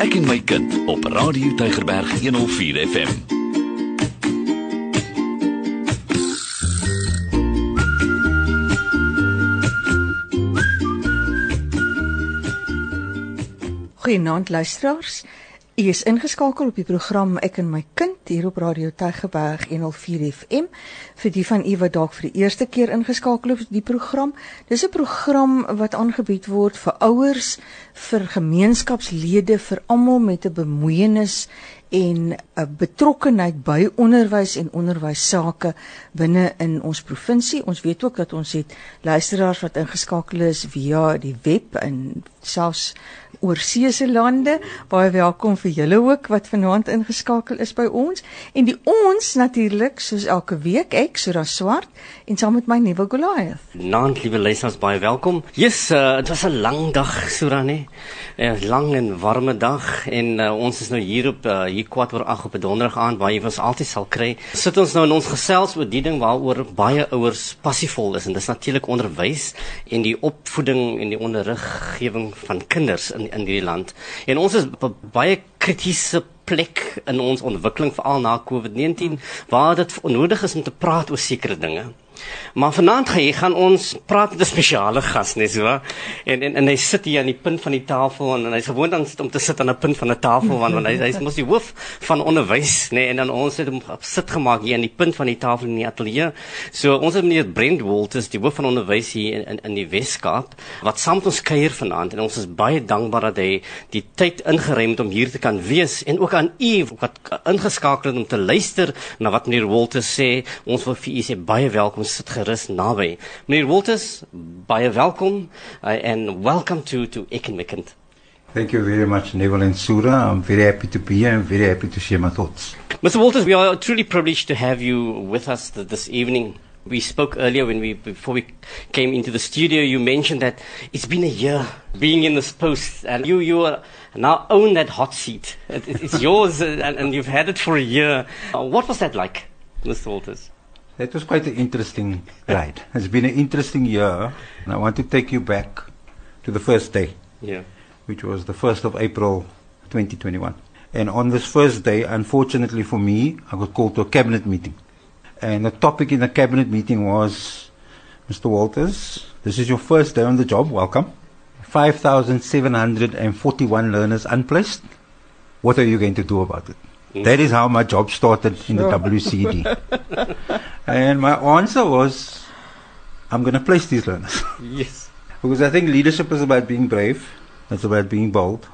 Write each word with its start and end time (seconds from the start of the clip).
Ek 0.00 0.14
en 0.16 0.24
my 0.24 0.38
kind 0.48 0.72
op 0.88 1.04
Radio 1.12 1.50
Tygerberg 1.60 2.08
104 2.22 2.78
FM. 2.88 3.10
Goeienaand 14.00 14.48
luisteraars. 14.48 15.24
U 15.80 15.86
is 15.88 16.02
ingeskakel 16.02 16.66
op 16.68 16.76
die 16.76 16.84
program 16.84 17.38
Ek 17.40 17.56
en 17.62 17.70
my 17.72 17.80
kind 17.96 18.28
hier 18.28 18.44
op 18.50 18.58
Radio 18.60 18.90
Tygerberg 18.92 19.62
104 19.70 20.26
FM. 20.28 20.66
Vir 21.22 21.32
die 21.32 21.44
van 21.46 21.64
u 21.64 21.76
wat 21.80 21.94
dalk 21.94 22.12
vir 22.18 22.26
die 22.26 22.42
eerste 22.42 22.66
keer 22.68 22.92
ingeskakel 22.92 23.54
is 23.54 23.62
op 23.64 23.72
die 23.72 23.84
program, 23.90 24.34
dis 24.68 24.84
'n 24.84 24.92
program 24.92 25.64
wat 25.80 25.96
aangebied 25.96 26.50
word 26.52 26.76
vir 26.76 26.92
ouers, 27.00 27.56
vir 27.94 28.26
gemeenskapslede, 28.36 29.58
vir 29.58 29.82
almal 29.86 30.18
met 30.18 30.44
'n 30.44 30.52
bemoeienis 30.52 31.48
en 31.90 32.36
'n 32.54 32.76
betrokkenheid 32.76 33.62
by 33.62 33.88
onderwys 33.94 34.56
en 34.56 34.68
onderwysake 34.72 35.74
binne 36.12 36.52
in 36.58 36.82
ons 36.82 37.02
provinsie. 37.02 37.66
Ons 37.66 37.80
weet 37.80 38.04
ook 38.04 38.16
dat 38.16 38.32
ons 38.32 38.52
het 38.52 38.76
luisteraars 39.00 39.60
wat 39.60 39.76
ingeskakel 39.76 40.40
is 40.40 40.64
via 40.68 41.18
die 41.18 41.36
web 41.42 41.74
en 41.74 42.22
selfs 42.40 42.94
oorseese 43.40 44.12
lande. 44.12 44.58
Baie 44.88 45.10
welkom 45.10 45.56
vir 45.56 45.70
julle 45.70 46.00
ook 46.02 46.26
wat 46.32 46.48
vanaand 46.48 46.88
ingeskakel 46.88 47.58
is 47.58 47.72
by 47.72 47.86
ons. 47.86 48.22
En 48.52 48.64
die 48.64 48.76
ons 48.84 49.34
natuurlik 49.34 50.00
soos 50.00 50.24
elke 50.24 50.58
week 50.58 50.94
ek 50.94 51.16
Sura 51.16 51.44
Swart 51.44 51.88
en 52.26 52.36
saam 52.36 52.54
met 52.58 52.66
my 52.66 52.78
nuwe 52.78 53.06
Goliath. 53.08 53.62
Naand 53.72 54.22
liewe 54.22 54.38
luisters 54.38 54.78
baie 54.78 54.98
welkom. 54.98 55.42
Yes, 55.54 55.90
uh, 55.90 56.16
dit 56.16 56.28
was 56.28 56.44
'n 56.44 56.60
lang 56.60 56.92
dag 56.92 57.30
Sura 57.30 57.62
nê. 57.62 57.86
'n 58.36 58.66
Lang 58.66 58.94
en 58.94 59.18
warme 59.18 59.56
dag 59.56 60.08
en 60.08 60.38
uh, 60.38 60.52
ons 60.56 60.80
is 60.80 60.88
nou 60.88 61.00
hier 61.00 61.28
op 61.28 61.46
uh, 61.46 61.64
kwart 61.88 62.12
oor 62.12 62.24
8 62.24 62.44
op 62.44 62.54
'n 62.54 62.60
donderdag 62.60 62.98
aand 62.98 63.18
waar 63.18 63.32
jy 63.32 63.42
ons 63.44 63.58
altyd 63.58 63.86
sal 63.86 64.06
kry. 64.08 64.36
Sit 64.52 64.76
ons 64.76 64.92
nou 64.94 65.04
in 65.04 65.12
ons 65.12 65.26
gesels 65.26 65.76
oor 65.76 65.88
die 65.88 66.02
ding 66.02 66.18
waaroor 66.18 66.64
baie 66.74 67.06
ouers 67.10 67.56
passievol 67.62 68.16
is 68.16 68.26
en 68.26 68.32
dis 68.32 68.46
natuurlik 68.46 68.86
onderwys 68.86 69.54
en 69.90 70.02
die 70.02 70.16
opvoeding 70.22 71.00
en 71.00 71.08
die 71.08 71.18
onderriggewing 71.18 72.32
van 72.34 72.66
kinders 72.66 73.10
in 73.10 73.30
in 73.30 73.46
hierdie 73.46 73.64
land. 73.64 73.94
En 74.26 74.38
ons 74.38 74.54
is 74.54 74.66
baie 75.12 75.40
kritiese 75.58 76.22
plek 76.44 77.02
in 77.06 77.20
ons 77.20 77.42
ontwikkeling 77.46 77.92
veral 77.94 78.20
na 78.20 78.38
COVID-19 78.50 79.18
waar 79.48 79.76
dit 79.76 79.98
onnodig 80.02 80.42
is 80.42 80.54
om 80.54 80.62
te 80.62 80.70
praat 80.70 81.10
oor 81.10 81.18
sekere 81.18 81.58
dinge. 81.58 81.92
Maar 82.54 82.72
vanaand 82.72 83.08
gaan 83.08 83.32
gaan 83.32 83.54
ons 83.54 83.94
praat 84.06 84.30
met 84.30 84.40
'n 84.40 84.44
spesiale 84.44 85.02
gas, 85.02 85.34
nee 85.34 85.48
so. 85.48 85.80
En 86.24 86.42
en 86.42 86.54
en 86.54 86.66
hy 86.66 86.76
sit 86.76 87.04
hier 87.04 87.20
aan 87.20 87.26
die 87.26 87.40
punt 87.42 87.60
van 87.60 87.72
die 87.72 87.84
tafel 87.84 88.34
en, 88.34 88.46
en 88.46 88.52
hy's 88.52 88.66
gewoond 88.66 88.92
aan 88.92 89.06
om 89.18 89.30
te 89.30 89.38
sit 89.38 89.60
aan 89.60 89.70
'n 89.70 89.78
punt 89.78 89.96
van 89.96 90.10
'n 90.10 90.18
tafel 90.18 90.58
want, 90.58 90.74
want 90.74 90.86
hy 90.86 90.96
hy's 90.96 91.18
mos 91.18 91.34
die 91.34 91.44
hoof 91.44 91.72
van 92.00 92.22
onderwys, 92.22 92.90
nee 92.90 93.06
en 93.08 93.16
dan 93.16 93.30
ons 93.30 93.56
het 93.56 93.68
hom 93.68 93.82
sit 94.00 94.30
gemaak 94.30 94.62
hier 94.62 94.74
aan 94.74 94.80
die 94.80 94.94
punt 94.96 95.16
van 95.16 95.26
die 95.26 95.38
tafel 95.38 95.66
in 95.66 95.76
die 95.76 95.86
ateljee. 95.86 96.32
So 96.72 96.96
ons 96.96 97.14
het 97.14 97.24
meneer 97.24 97.46
Brent 97.46 97.80
Walters, 97.80 98.28
die 98.28 98.40
hoof 98.40 98.54
van 98.54 98.64
onderwys 98.64 99.12
hier 99.12 99.32
in 99.32 99.44
in, 99.46 99.58
in 99.64 99.74
die 99.74 99.88
Weskaap 99.88 100.54
wat 100.82 100.98
saam 100.98 101.20
met 101.20 101.26
ons 101.30 101.42
kuier 101.42 101.72
vanaand 101.74 102.14
en 102.14 102.24
ons 102.24 102.36
is 102.36 102.46
baie 102.46 102.80
dankbaar 102.84 103.30
dat 103.30 103.40
hy 103.42 103.62
die 103.94 104.04
tyd 104.14 104.42
ingeruim 104.48 104.94
het 104.94 105.00
om 105.00 105.10
hier 105.12 105.30
te 105.30 105.38
kan 105.42 105.60
wees 105.62 106.00
en 106.04 106.20
ook 106.20 106.34
aan 106.34 106.52
u 106.58 106.72
wat 107.00 107.18
ingeskakel 107.44 108.10
het 108.10 108.20
om 108.22 108.26
te 108.26 108.38
luister 108.38 108.94
na 109.18 109.32
wat 109.34 109.46
meneer 109.46 109.68
Walters 109.70 110.08
sê. 110.18 110.44
Ons 110.64 110.86
wil 110.88 110.96
vir 111.04 111.12
u 111.12 111.24
sê 111.26 111.36
baie 111.36 111.70
welkom 111.70 112.06
sit 112.10 112.26
gerus 112.34 112.68
naby. 112.68 113.16
Meneer 113.48 113.66
Walters, 113.66 114.24
baie 114.32 114.90
welkom 114.90 115.48
uh, 115.82 115.96
and 116.02 116.42
welcome 116.42 116.82
to 116.82 117.06
to 117.06 117.26
Ek 117.30 117.48
en 117.48 117.56
my 117.56 117.64
kind. 117.64 117.94
Thank 118.52 118.72
you 118.72 118.82
very 118.84 119.06
much, 119.06 119.32
Neville 119.34 119.62
and 119.62 119.76
Sura. 119.76 120.10
I'm 120.10 120.42
very 120.42 120.62
happy 120.64 120.88
to 120.88 120.98
be 120.98 121.18
here 121.18 121.32
and 121.32 121.44
very 121.44 121.68
happy 121.68 121.88
to 121.88 122.00
share 122.00 122.18
my 122.18 122.30
thoughts. 122.30 122.74
Mr. 123.00 123.20
Walters, 123.20 123.44
we 123.44 123.52
are 123.52 123.76
truly 123.76 124.02
privileged 124.02 124.48
to 124.48 124.56
have 124.56 124.82
you 124.82 125.12
with 125.12 125.48
us 125.48 125.70
th- 125.70 125.86
this 125.86 126.08
evening. 126.08 126.58
We 126.84 126.98
spoke 126.98 127.36
earlier 127.38 127.64
when 127.64 127.78
we 127.78 127.92
before 127.92 128.34
we 128.34 128.46
came 128.90 129.14
into 129.14 129.30
the 129.30 129.38
studio. 129.38 129.82
You 129.82 130.00
mentioned 130.00 130.42
that 130.42 130.58
it's 130.92 131.06
been 131.06 131.22
a 131.22 131.28
year 131.28 131.64
being 131.98 132.24
in 132.24 132.34
this 132.34 132.50
post, 132.50 133.04
and 133.06 133.24
you 133.26 133.38
you 133.38 133.64
are 133.66 133.82
now 134.16 134.46
own 134.50 134.74
that 134.74 134.88
hot 134.88 135.14
seat. 135.14 135.56
It, 135.68 135.86
it, 135.86 136.02
it's 136.02 136.20
yours, 136.20 136.60
and, 136.60 136.82
and 136.82 137.14
you've 137.14 137.28
had 137.28 137.48
it 137.48 137.58
for 137.58 137.76
a 137.76 137.80
year. 137.82 138.26
Uh, 138.52 138.62
what 138.62 138.88
was 138.88 138.98
that 138.98 139.14
like, 139.14 139.44
Mr. 139.84 140.06
Walters? 140.06 140.50
That 141.00 141.14
was 141.14 141.24
quite 141.24 141.46
an 141.46 141.54
interesting 141.54 142.22
ride. 142.46 142.82
It's 142.92 143.08
been 143.08 143.24
an 143.24 143.34
interesting 143.34 143.86
year, 143.86 144.34
and 144.64 144.70
I 144.70 144.76
want 144.76 144.96
to 144.96 145.02
take 145.02 145.32
you 145.32 145.40
back 145.40 145.80
to 146.44 146.50
the 146.50 146.60
first 146.60 146.92
day, 146.92 147.14
Yeah. 147.40 147.62
which 148.04 148.22
was 148.22 148.44
the 148.44 148.52
1st 148.52 148.84
of 148.84 148.96
April 148.96 149.46
2021. 149.88 150.54
And 150.92 151.08
on 151.08 151.30
this 151.30 151.46
first 151.46 151.84
day, 151.84 152.02
unfortunately 152.02 152.82
for 152.82 152.98
me, 152.98 153.38
I 153.50 153.56
got 153.56 153.72
called 153.72 153.94
to 153.94 154.02
a 154.02 154.04
cabinet 154.04 154.44
meeting. 154.44 154.74
And 155.40 155.64
the 155.64 155.70
topic 155.70 156.12
in 156.12 156.20
the 156.20 156.28
cabinet 156.28 156.68
meeting 156.68 157.06
was 157.06 157.70
Mr. 158.28 158.50
Walters, 158.50 159.24
this 159.42 159.58
is 159.58 159.70
your 159.70 159.78
first 159.78 160.16
day 160.16 160.22
on 160.24 160.36
the 160.36 160.44
job, 160.44 160.70
welcome. 160.70 161.14
5,741 161.62 163.90
learners 163.90 164.26
unplaced. 164.26 164.82
What 165.62 165.78
are 165.78 165.84
you 165.84 165.98
going 165.98 166.14
to 166.16 166.24
do 166.24 166.42
about 166.42 166.68
it? 166.68 166.76
Mm. 167.14 167.24
That 167.24 167.40
is 167.40 167.52
how 167.52 167.68
my 167.68 167.84
job 167.84 168.10
started 168.10 168.58
in 168.68 168.76
the 168.76 168.82
WCD. 168.84 169.64
and 170.92 171.20
my 171.20 171.34
answer 171.58 171.84
was, 171.84 172.44
I'm 173.30 173.42
going 173.42 173.54
to 173.54 173.60
place 173.60 173.86
these 173.86 174.06
learners. 174.06 174.42
Yes. 174.60 175.08
because 175.42 175.62
I 175.62 175.70
think 175.70 175.88
leadership 175.88 176.30
is 176.32 176.42
about 176.42 176.68
being 176.68 176.86
brave, 176.88 177.28
it's 177.70 177.84
about 177.84 178.08
being 178.08 178.30
bold, 178.30 178.68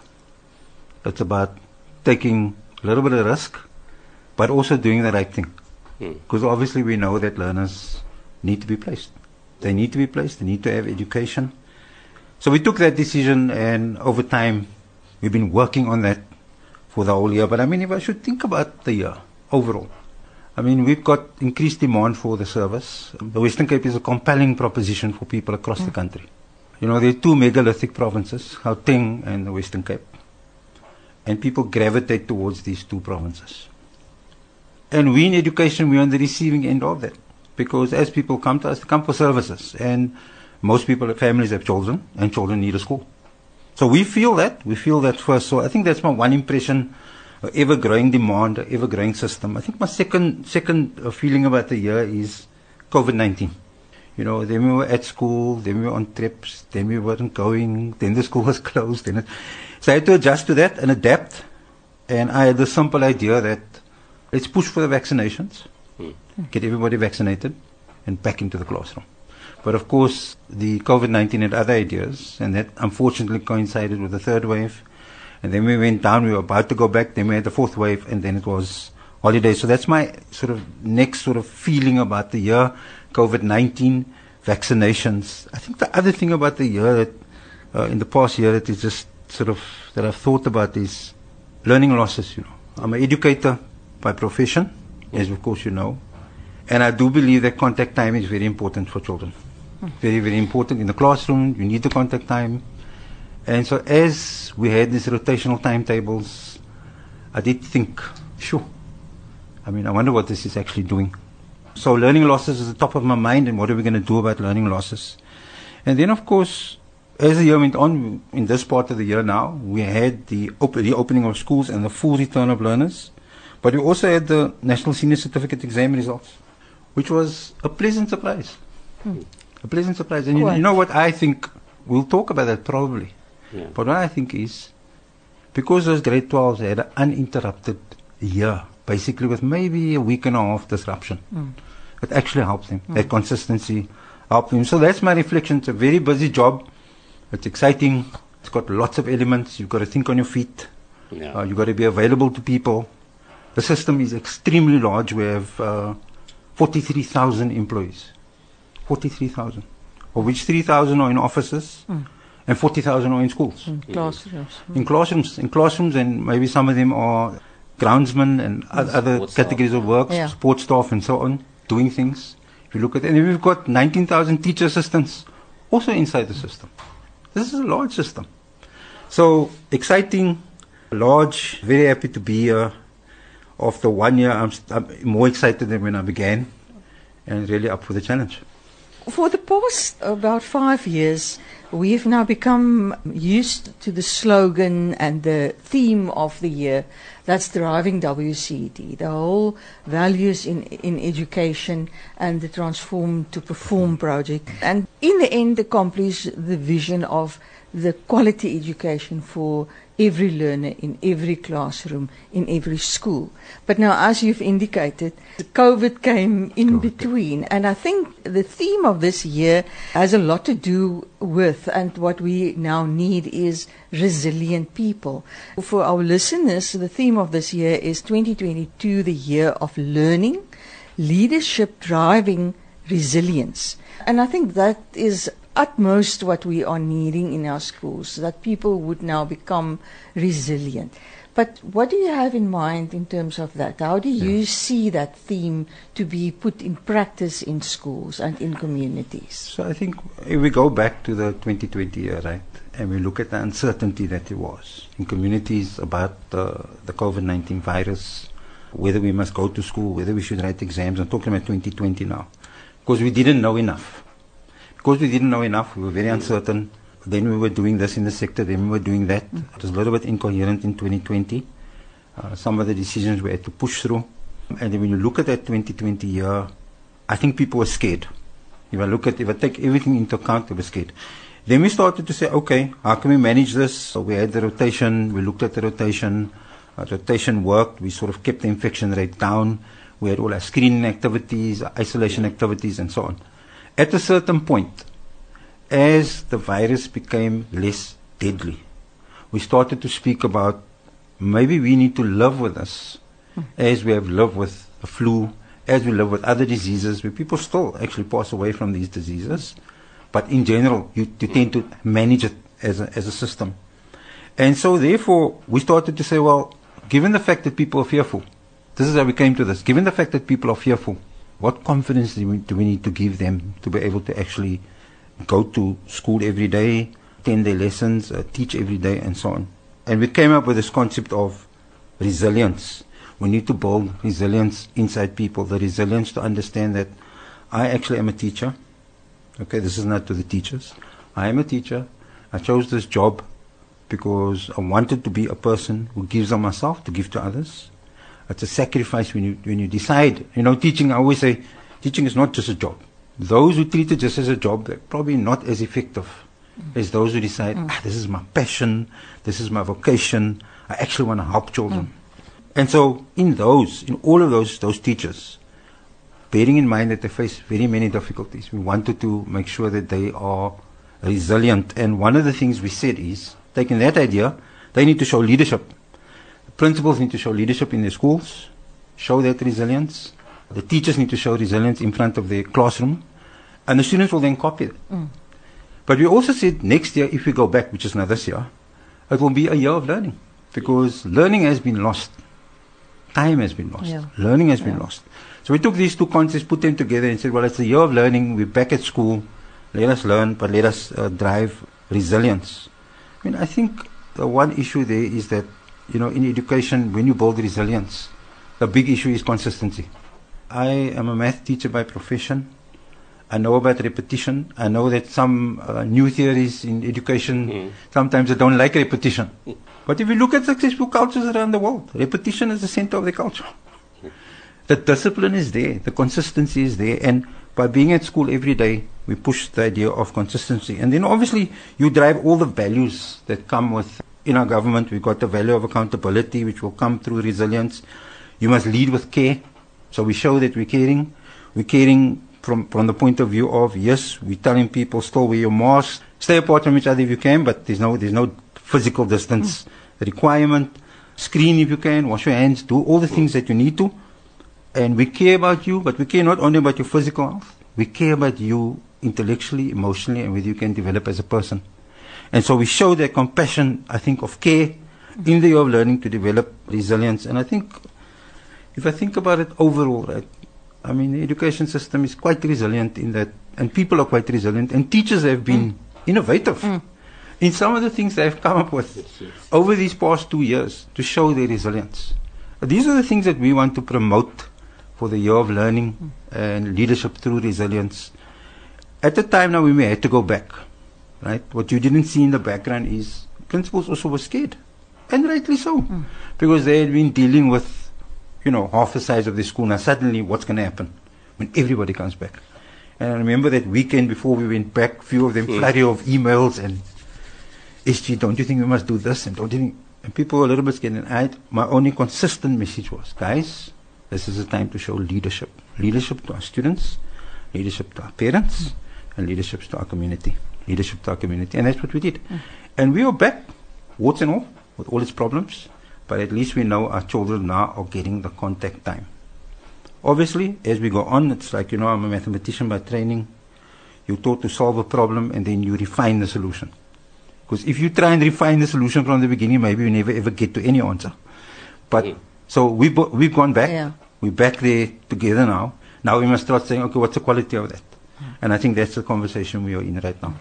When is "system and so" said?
313.13-314.79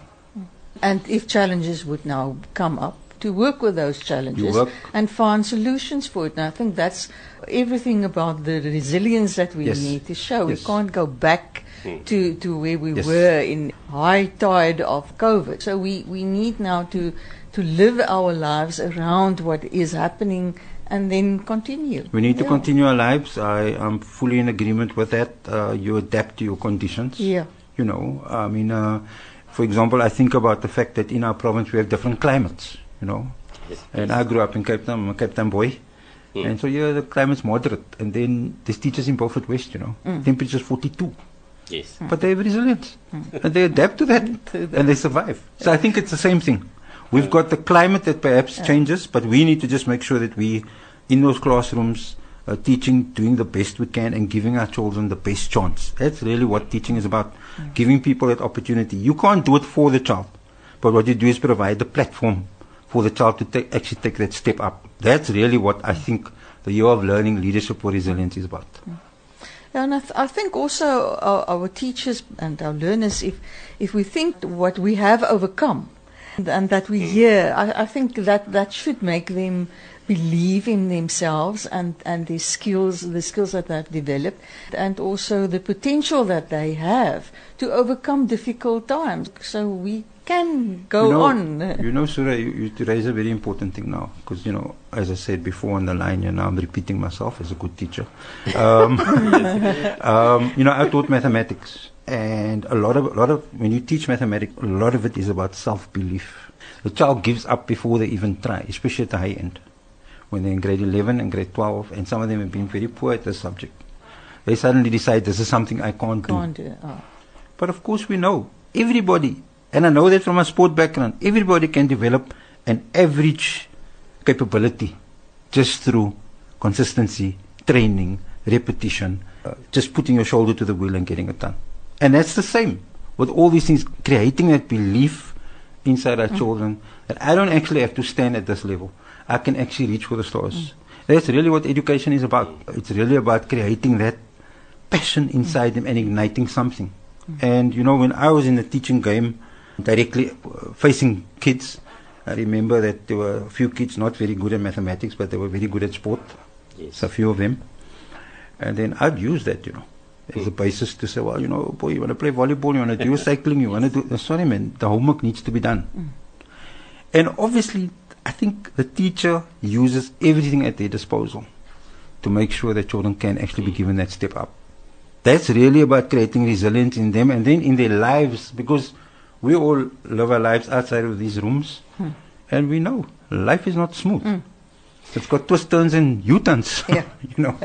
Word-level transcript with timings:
And 0.82 1.00
if 1.08 1.26
challenges 1.26 1.84
would 1.84 2.04
now 2.04 2.36
come 2.54 2.78
up, 2.78 2.98
to 3.20 3.32
work 3.32 3.62
with 3.62 3.76
those 3.76 3.98
challenges 3.98 4.56
and 4.92 5.10
find 5.10 5.44
solutions 5.44 6.06
for 6.06 6.26
it. 6.26 6.32
And 6.36 6.42
I 6.42 6.50
think 6.50 6.76
that's 6.76 7.08
everything 7.48 8.04
about 8.04 8.44
the 8.44 8.60
resilience 8.60 9.36
that 9.36 9.54
we 9.54 9.66
yes. 9.66 9.80
need 9.80 10.06
to 10.06 10.14
show. 10.14 10.48
Yes. 10.48 10.60
We 10.60 10.64
can't 10.66 10.92
go 10.92 11.06
back 11.06 11.64
mm. 11.82 12.04
to, 12.04 12.34
to 12.34 12.58
where 12.58 12.78
we 12.78 12.92
yes. 12.92 13.06
were 13.06 13.40
in 13.40 13.72
high 13.90 14.26
tide 14.26 14.80
of 14.80 15.16
COVID. 15.18 15.62
So 15.62 15.78
we, 15.78 16.02
we 16.02 16.24
need 16.24 16.60
now 16.60 16.84
to, 16.84 17.12
to 17.52 17.62
live 17.62 18.00
our 18.00 18.32
lives 18.32 18.80
around 18.80 19.40
what 19.40 19.64
is 19.64 19.92
happening 19.92 20.58
and 20.88 21.10
then 21.10 21.40
continue. 21.40 22.08
We 22.12 22.20
need 22.20 22.36
yeah. 22.36 22.42
to 22.42 22.48
continue 22.48 22.86
our 22.86 22.94
lives. 22.94 23.38
I 23.38 23.70
am 23.70 23.98
fully 23.98 24.38
in 24.38 24.48
agreement 24.48 24.96
with 24.96 25.10
that. 25.10 25.32
Uh, 25.48 25.72
you 25.72 25.96
adapt 25.96 26.38
to 26.38 26.44
your 26.44 26.56
conditions. 26.56 27.18
Yeah. 27.18 27.46
You 27.76 27.84
know, 27.84 28.24
I 28.26 28.48
mean, 28.48 28.70
uh, 28.70 29.00
for 29.56 29.64
example, 29.64 30.02
I 30.02 30.10
think 30.10 30.34
about 30.34 30.60
the 30.60 30.68
fact 30.68 30.96
that 30.96 31.10
in 31.10 31.24
our 31.24 31.32
province 31.32 31.72
we 31.72 31.78
have 31.78 31.88
different 31.88 32.20
climates, 32.20 32.76
you 33.00 33.06
know. 33.06 33.32
Yes. 33.70 33.82
And 33.94 34.12
I 34.12 34.22
grew 34.22 34.42
up 34.42 34.54
in 34.54 34.62
Cape 34.62 34.84
Town, 34.84 34.98
I'm 35.00 35.08
a 35.08 35.14
Cape 35.14 35.34
Town 35.34 35.48
boy. 35.48 35.78
Mm. 36.34 36.44
And 36.46 36.60
so, 36.60 36.66
yeah, 36.66 36.92
the 36.92 37.00
climate's 37.00 37.42
moderate. 37.42 37.86
And 37.98 38.12
then 38.12 38.58
there's 38.66 38.76
teachers 38.76 39.08
in 39.08 39.16
Beaufort 39.16 39.48
West, 39.48 39.72
you 39.72 39.80
know. 39.80 39.96
Mm. 40.04 40.26
Temperature's 40.26 40.60
42. 40.60 41.14
Yes. 41.70 41.96
But 42.02 42.20
they 42.20 42.28
have 42.28 42.38
resilience. 42.40 42.98
Mm. 43.14 43.44
And 43.44 43.54
they 43.54 43.62
adapt 43.64 43.96
to 44.00 44.04
that. 44.04 44.24
and 44.52 44.88
they 44.90 44.94
survive. 44.94 45.42
So 45.58 45.72
I 45.72 45.78
think 45.78 45.96
it's 45.96 46.10
the 46.10 46.18
same 46.18 46.38
thing. 46.38 46.68
We've 47.10 47.30
got 47.30 47.48
the 47.48 47.56
climate 47.56 48.04
that 48.04 48.20
perhaps 48.20 48.60
changes, 48.60 49.06
but 49.06 49.24
we 49.24 49.46
need 49.46 49.62
to 49.62 49.66
just 49.66 49.86
make 49.86 50.02
sure 50.02 50.18
that 50.18 50.36
we, 50.36 50.66
in 51.08 51.22
those 51.22 51.38
classrooms, 51.38 52.16
uh, 52.46 52.56
teaching, 52.56 53.04
doing 53.04 53.36
the 53.36 53.46
best 53.46 53.78
we 53.78 53.86
can, 53.86 54.12
and 54.12 54.28
giving 54.28 54.58
our 54.58 54.66
children 54.66 55.08
the 55.08 55.16
best 55.16 55.50
chance. 55.50 55.92
That's 55.92 56.22
really 56.22 56.44
what 56.44 56.70
teaching 56.70 56.96
is 56.96 57.06
about. 57.06 57.34
Mm. 57.56 57.74
Giving 57.74 58.02
people 58.02 58.28
that 58.28 58.40
opportunity. 58.40 58.96
You 58.96 59.14
can't 59.14 59.44
do 59.44 59.56
it 59.56 59.64
for 59.64 59.90
the 59.90 60.00
child, 60.00 60.26
but 60.80 60.92
what 60.92 61.06
you 61.06 61.14
do 61.14 61.26
is 61.26 61.38
provide 61.38 61.78
the 61.78 61.84
platform 61.84 62.48
for 62.88 63.02
the 63.02 63.10
child 63.10 63.38
to 63.38 63.44
take, 63.44 63.74
actually 63.74 64.00
take 64.00 64.16
that 64.18 64.32
step 64.32 64.60
up. 64.60 64.86
That's 65.00 65.30
really 65.30 65.56
what 65.56 65.80
I 65.84 65.94
think 65.94 66.30
the 66.64 66.72
year 66.72 66.86
of 66.86 67.04
learning 67.04 67.40
leadership 67.40 67.80
for 67.80 67.90
resilience 67.90 68.36
is 68.36 68.44
about. 68.44 68.70
Mm. 68.88 68.98
And 69.74 69.94
I, 69.94 70.00
th- 70.00 70.12
I 70.16 70.26
think 70.26 70.56
also 70.56 71.16
our, 71.20 71.44
our, 71.48 71.68
teachers 71.68 72.22
and 72.38 72.60
our 72.62 72.72
learners, 72.72 73.22
if 73.22 73.38
if 73.78 73.92
we 73.92 74.04
think 74.04 74.42
what 74.42 74.78
we 74.78 74.94
have 74.94 75.22
overcome, 75.22 75.90
and, 76.38 76.48
and 76.48 76.68
that 76.70 76.88
we 76.88 77.00
hear, 77.00 77.52
I, 77.54 77.82
I, 77.82 77.86
think 77.86 78.14
that 78.14 78.52
that 78.52 78.72
should 78.72 79.02
make 79.02 79.26
them 79.26 79.68
believe 80.06 80.68
in 80.68 80.88
themselves 80.88 81.66
and 81.66 81.94
and 82.04 82.26
the 82.26 82.38
skills, 82.38 83.00
the 83.12 83.22
skills 83.22 83.52
that 83.52 83.66
they've 83.68 83.90
developed, 83.90 84.40
and 84.72 85.00
also 85.00 85.46
the 85.46 85.60
potential 85.60 86.24
that 86.24 86.50
they 86.50 86.74
have 86.74 87.32
to 87.58 87.72
overcome 87.72 88.26
difficult 88.26 88.88
times. 88.88 89.30
So 89.40 89.68
we 89.68 90.04
can 90.26 90.84
go 90.88 91.06
you 91.06 91.12
know, 91.12 91.22
on. 91.22 91.78
You 91.80 91.92
know, 91.92 92.04
Surah, 92.04 92.32
you, 92.32 92.72
you 92.76 92.84
raise 92.84 93.06
a 93.06 93.12
very 93.12 93.30
important 93.30 93.74
thing 93.74 93.90
now 93.90 94.10
because, 94.16 94.44
you 94.44 94.52
know, 94.52 94.74
as 94.92 95.10
I 95.10 95.14
said 95.14 95.42
before 95.42 95.76
on 95.76 95.86
the 95.86 95.94
line, 95.94 96.22
you 96.22 96.32
know, 96.32 96.42
I'm 96.42 96.56
repeating 96.56 97.00
myself 97.00 97.40
as 97.40 97.52
a 97.52 97.54
good 97.54 97.76
teacher. 97.78 98.06
Um, 98.54 99.00
um, 100.00 100.52
you 100.56 100.64
know, 100.64 100.74
I 100.76 100.88
taught 100.88 101.08
mathematics, 101.08 101.90
and 102.06 102.64
a 102.66 102.74
lot 102.74 102.96
of, 102.96 103.06
a 103.06 103.14
lot 103.14 103.30
of, 103.30 103.42
when 103.58 103.72
you 103.72 103.80
teach 103.80 104.08
mathematics, 104.08 104.52
a 104.60 104.66
lot 104.66 104.94
of 104.94 105.06
it 105.06 105.16
is 105.16 105.28
about 105.28 105.54
self-belief. 105.54 106.50
The 106.82 106.90
child 106.90 107.22
gives 107.22 107.46
up 107.46 107.66
before 107.66 107.98
they 107.98 108.06
even 108.06 108.40
try, 108.40 108.66
especially 108.68 109.04
at 109.04 109.10
the 109.10 109.18
high 109.18 109.30
end, 109.30 109.60
when 110.30 110.42
they're 110.42 110.52
in 110.52 110.60
grade 110.60 110.80
11 110.80 111.20
and 111.20 111.30
grade 111.30 111.54
12, 111.54 111.92
and 111.92 112.08
some 112.08 112.22
of 112.22 112.28
them 112.28 112.40
have 112.40 112.52
been 112.52 112.68
very 112.68 112.88
poor 112.88 113.14
at 113.14 113.24
the 113.24 113.34
subject. 113.34 113.72
They 114.44 114.54
suddenly 114.54 114.90
decide 114.90 115.24
this 115.24 115.40
is 115.40 115.48
something 115.48 115.80
I 115.80 115.92
can't, 115.92 116.26
can't 116.26 116.54
do. 116.54 116.64
do 116.64 116.76
oh. 116.82 117.00
But 117.56 117.70
of 117.70 117.82
course, 117.82 118.08
we 118.08 118.16
know 118.16 118.50
everybody 118.74 119.42
and 119.72 119.86
I 119.86 119.90
know 119.90 120.08
that 120.08 120.22
from 120.22 120.38
a 120.38 120.44
sport 120.44 120.74
background, 120.74 121.18
everybody 121.20 121.68
can 121.68 121.86
develop 121.86 122.32
an 122.66 122.88
average 122.94 123.68
capability 124.24 124.96
just 125.50 125.82
through 125.82 126.16
consistency, 126.58 127.36
training, 127.66 128.18
repetition, 128.46 129.22
uh, 129.44 129.54
just 129.70 129.92
putting 129.92 130.16
your 130.16 130.24
shoulder 130.24 130.54
to 130.54 130.64
the 130.64 130.74
wheel 130.74 130.94
and 130.94 131.06
getting 131.06 131.28
it 131.28 131.38
done. 131.38 131.54
And 132.00 132.14
that's 132.14 132.34
the 132.34 132.42
same 132.42 132.80
with 133.16 133.28
all 133.28 133.50
these 133.50 133.66
things, 133.66 133.84
creating 134.04 134.48
that 134.48 134.66
belief 134.66 135.34
inside 135.84 136.20
our 136.20 136.28
mm. 136.28 136.38
children 136.38 136.80
that 137.08 137.20
I 137.22 137.34
don't 137.34 137.50
actually 137.50 137.80
have 137.82 137.94
to 137.94 138.02
stand 138.02 138.34
at 138.34 138.46
this 138.46 138.64
level. 138.64 138.92
I 139.28 139.38
can 139.38 139.56
actually 139.56 139.88
reach 139.88 140.06
for 140.06 140.16
the 140.16 140.24
stars. 140.24 140.54
Mm. 140.54 140.72
That's 141.06 141.28
really 141.28 141.50
what 141.50 141.66
education 141.66 142.12
is 142.12 142.22
about. 142.22 142.54
It's 142.68 142.90
really 142.90 143.16
about 143.16 143.48
creating 143.48 143.98
that 143.98 144.16
passion 144.90 145.28
inside 145.30 145.72
mm. 145.72 145.74
them 145.76 145.86
and 145.86 145.98
igniting 145.98 146.48
something. 146.48 146.92
Mm. 147.30 147.42
And 147.42 147.74
you 147.74 147.84
know, 147.84 147.96
when 147.96 148.12
I 148.12 148.30
was 148.30 148.46
in 148.46 148.56
the 148.56 148.64
teaching 148.64 149.00
game, 149.00 149.38
directly 149.82 150.30
facing 150.74 151.26
kids. 151.40 151.80
I 152.26 152.34
remember 152.34 152.80
that 152.80 153.06
there 153.06 153.16
were 153.16 153.36
a 153.46 153.50
few 153.50 153.70
kids 153.70 153.96
not 153.96 154.16
very 154.16 154.34
good 154.34 154.52
at 154.52 154.60
mathematics, 154.60 155.14
but 155.14 155.30
they 155.30 155.36
were 155.36 155.48
very 155.48 155.68
good 155.68 155.84
at 155.84 155.94
sport. 155.94 156.20
Yes. 156.76 157.02
a 157.02 157.08
few 157.08 157.30
of 157.30 157.38
them. 157.38 157.62
And 158.60 158.76
then 158.76 158.96
I'd 159.00 159.18
use 159.18 159.44
that, 159.44 159.66
you 159.66 159.72
know. 159.72 159.84
as 160.34 160.46
a 160.46 160.50
basis 160.50 160.94
to 160.94 161.06
say, 161.06 161.20
well, 161.20 161.40
you 161.40 161.48
know, 161.48 161.74
boy, 161.78 161.90
you 161.90 162.00
want 162.00 162.10
to 162.10 162.14
play 162.14 162.30
volleyball, 162.30 162.74
you 162.74 162.80
want 162.80 162.98
to 162.98 163.04
do 163.04 163.16
cycling, 163.28 163.60
you 163.60 163.70
want 163.70 163.92
to 163.92 164.02
do. 164.02 164.16
Sorry, 164.16 164.44
man, 164.44 164.74
the 164.78 164.88
homework 164.88 165.22
needs 165.22 165.40
to 165.42 165.50
be 165.50 165.60
done. 165.60 166.12
And 167.12 167.28
obviously, 167.38 167.90
I 168.26 168.32
think 168.32 168.74
the 168.74 168.82
teacher 168.82 169.44
uses 169.62 170.10
everything 170.20 170.66
at 170.66 170.76
their 170.78 170.88
disposal 170.88 171.44
to 172.22 172.28
make 172.28 172.50
sure 172.50 172.74
that 172.74 172.88
children 172.88 173.14
can 173.14 173.38
actually 173.38 173.66
be 173.66 173.70
given 173.70 173.94
that 173.96 174.10
step 174.10 174.36
up. 174.36 174.50
That's 175.22 175.48
really 175.48 175.82
about 175.82 176.10
creating 176.10 176.44
resilience 176.44 176.96
in 176.96 177.12
them 177.12 177.30
and 177.30 177.44
then 177.44 177.62
in 177.62 177.76
their 177.76 177.90
lives 177.90 178.50
because 178.50 178.94
we 179.40 179.54
all 179.54 179.90
live 180.02 180.32
our 180.32 180.40
lives 180.40 180.68
outside 180.68 181.04
of 181.04 181.20
these 181.20 181.40
rooms 181.40 181.82
hmm. 181.98 182.08
and 182.50 182.68
we 182.68 182.80
know 182.80 183.06
life 183.30 183.68
is 183.68 183.76
not 183.76 183.94
smooth. 183.94 184.22
Hmm. 184.22 184.38
It's 185.14 185.26
got 185.26 185.46
twists, 185.48 185.68
turns, 185.70 185.94
and 185.94 186.22
U-turns. 186.24 186.84
Yeah. 186.88 187.04
you 187.36 187.42
know, 187.44 187.56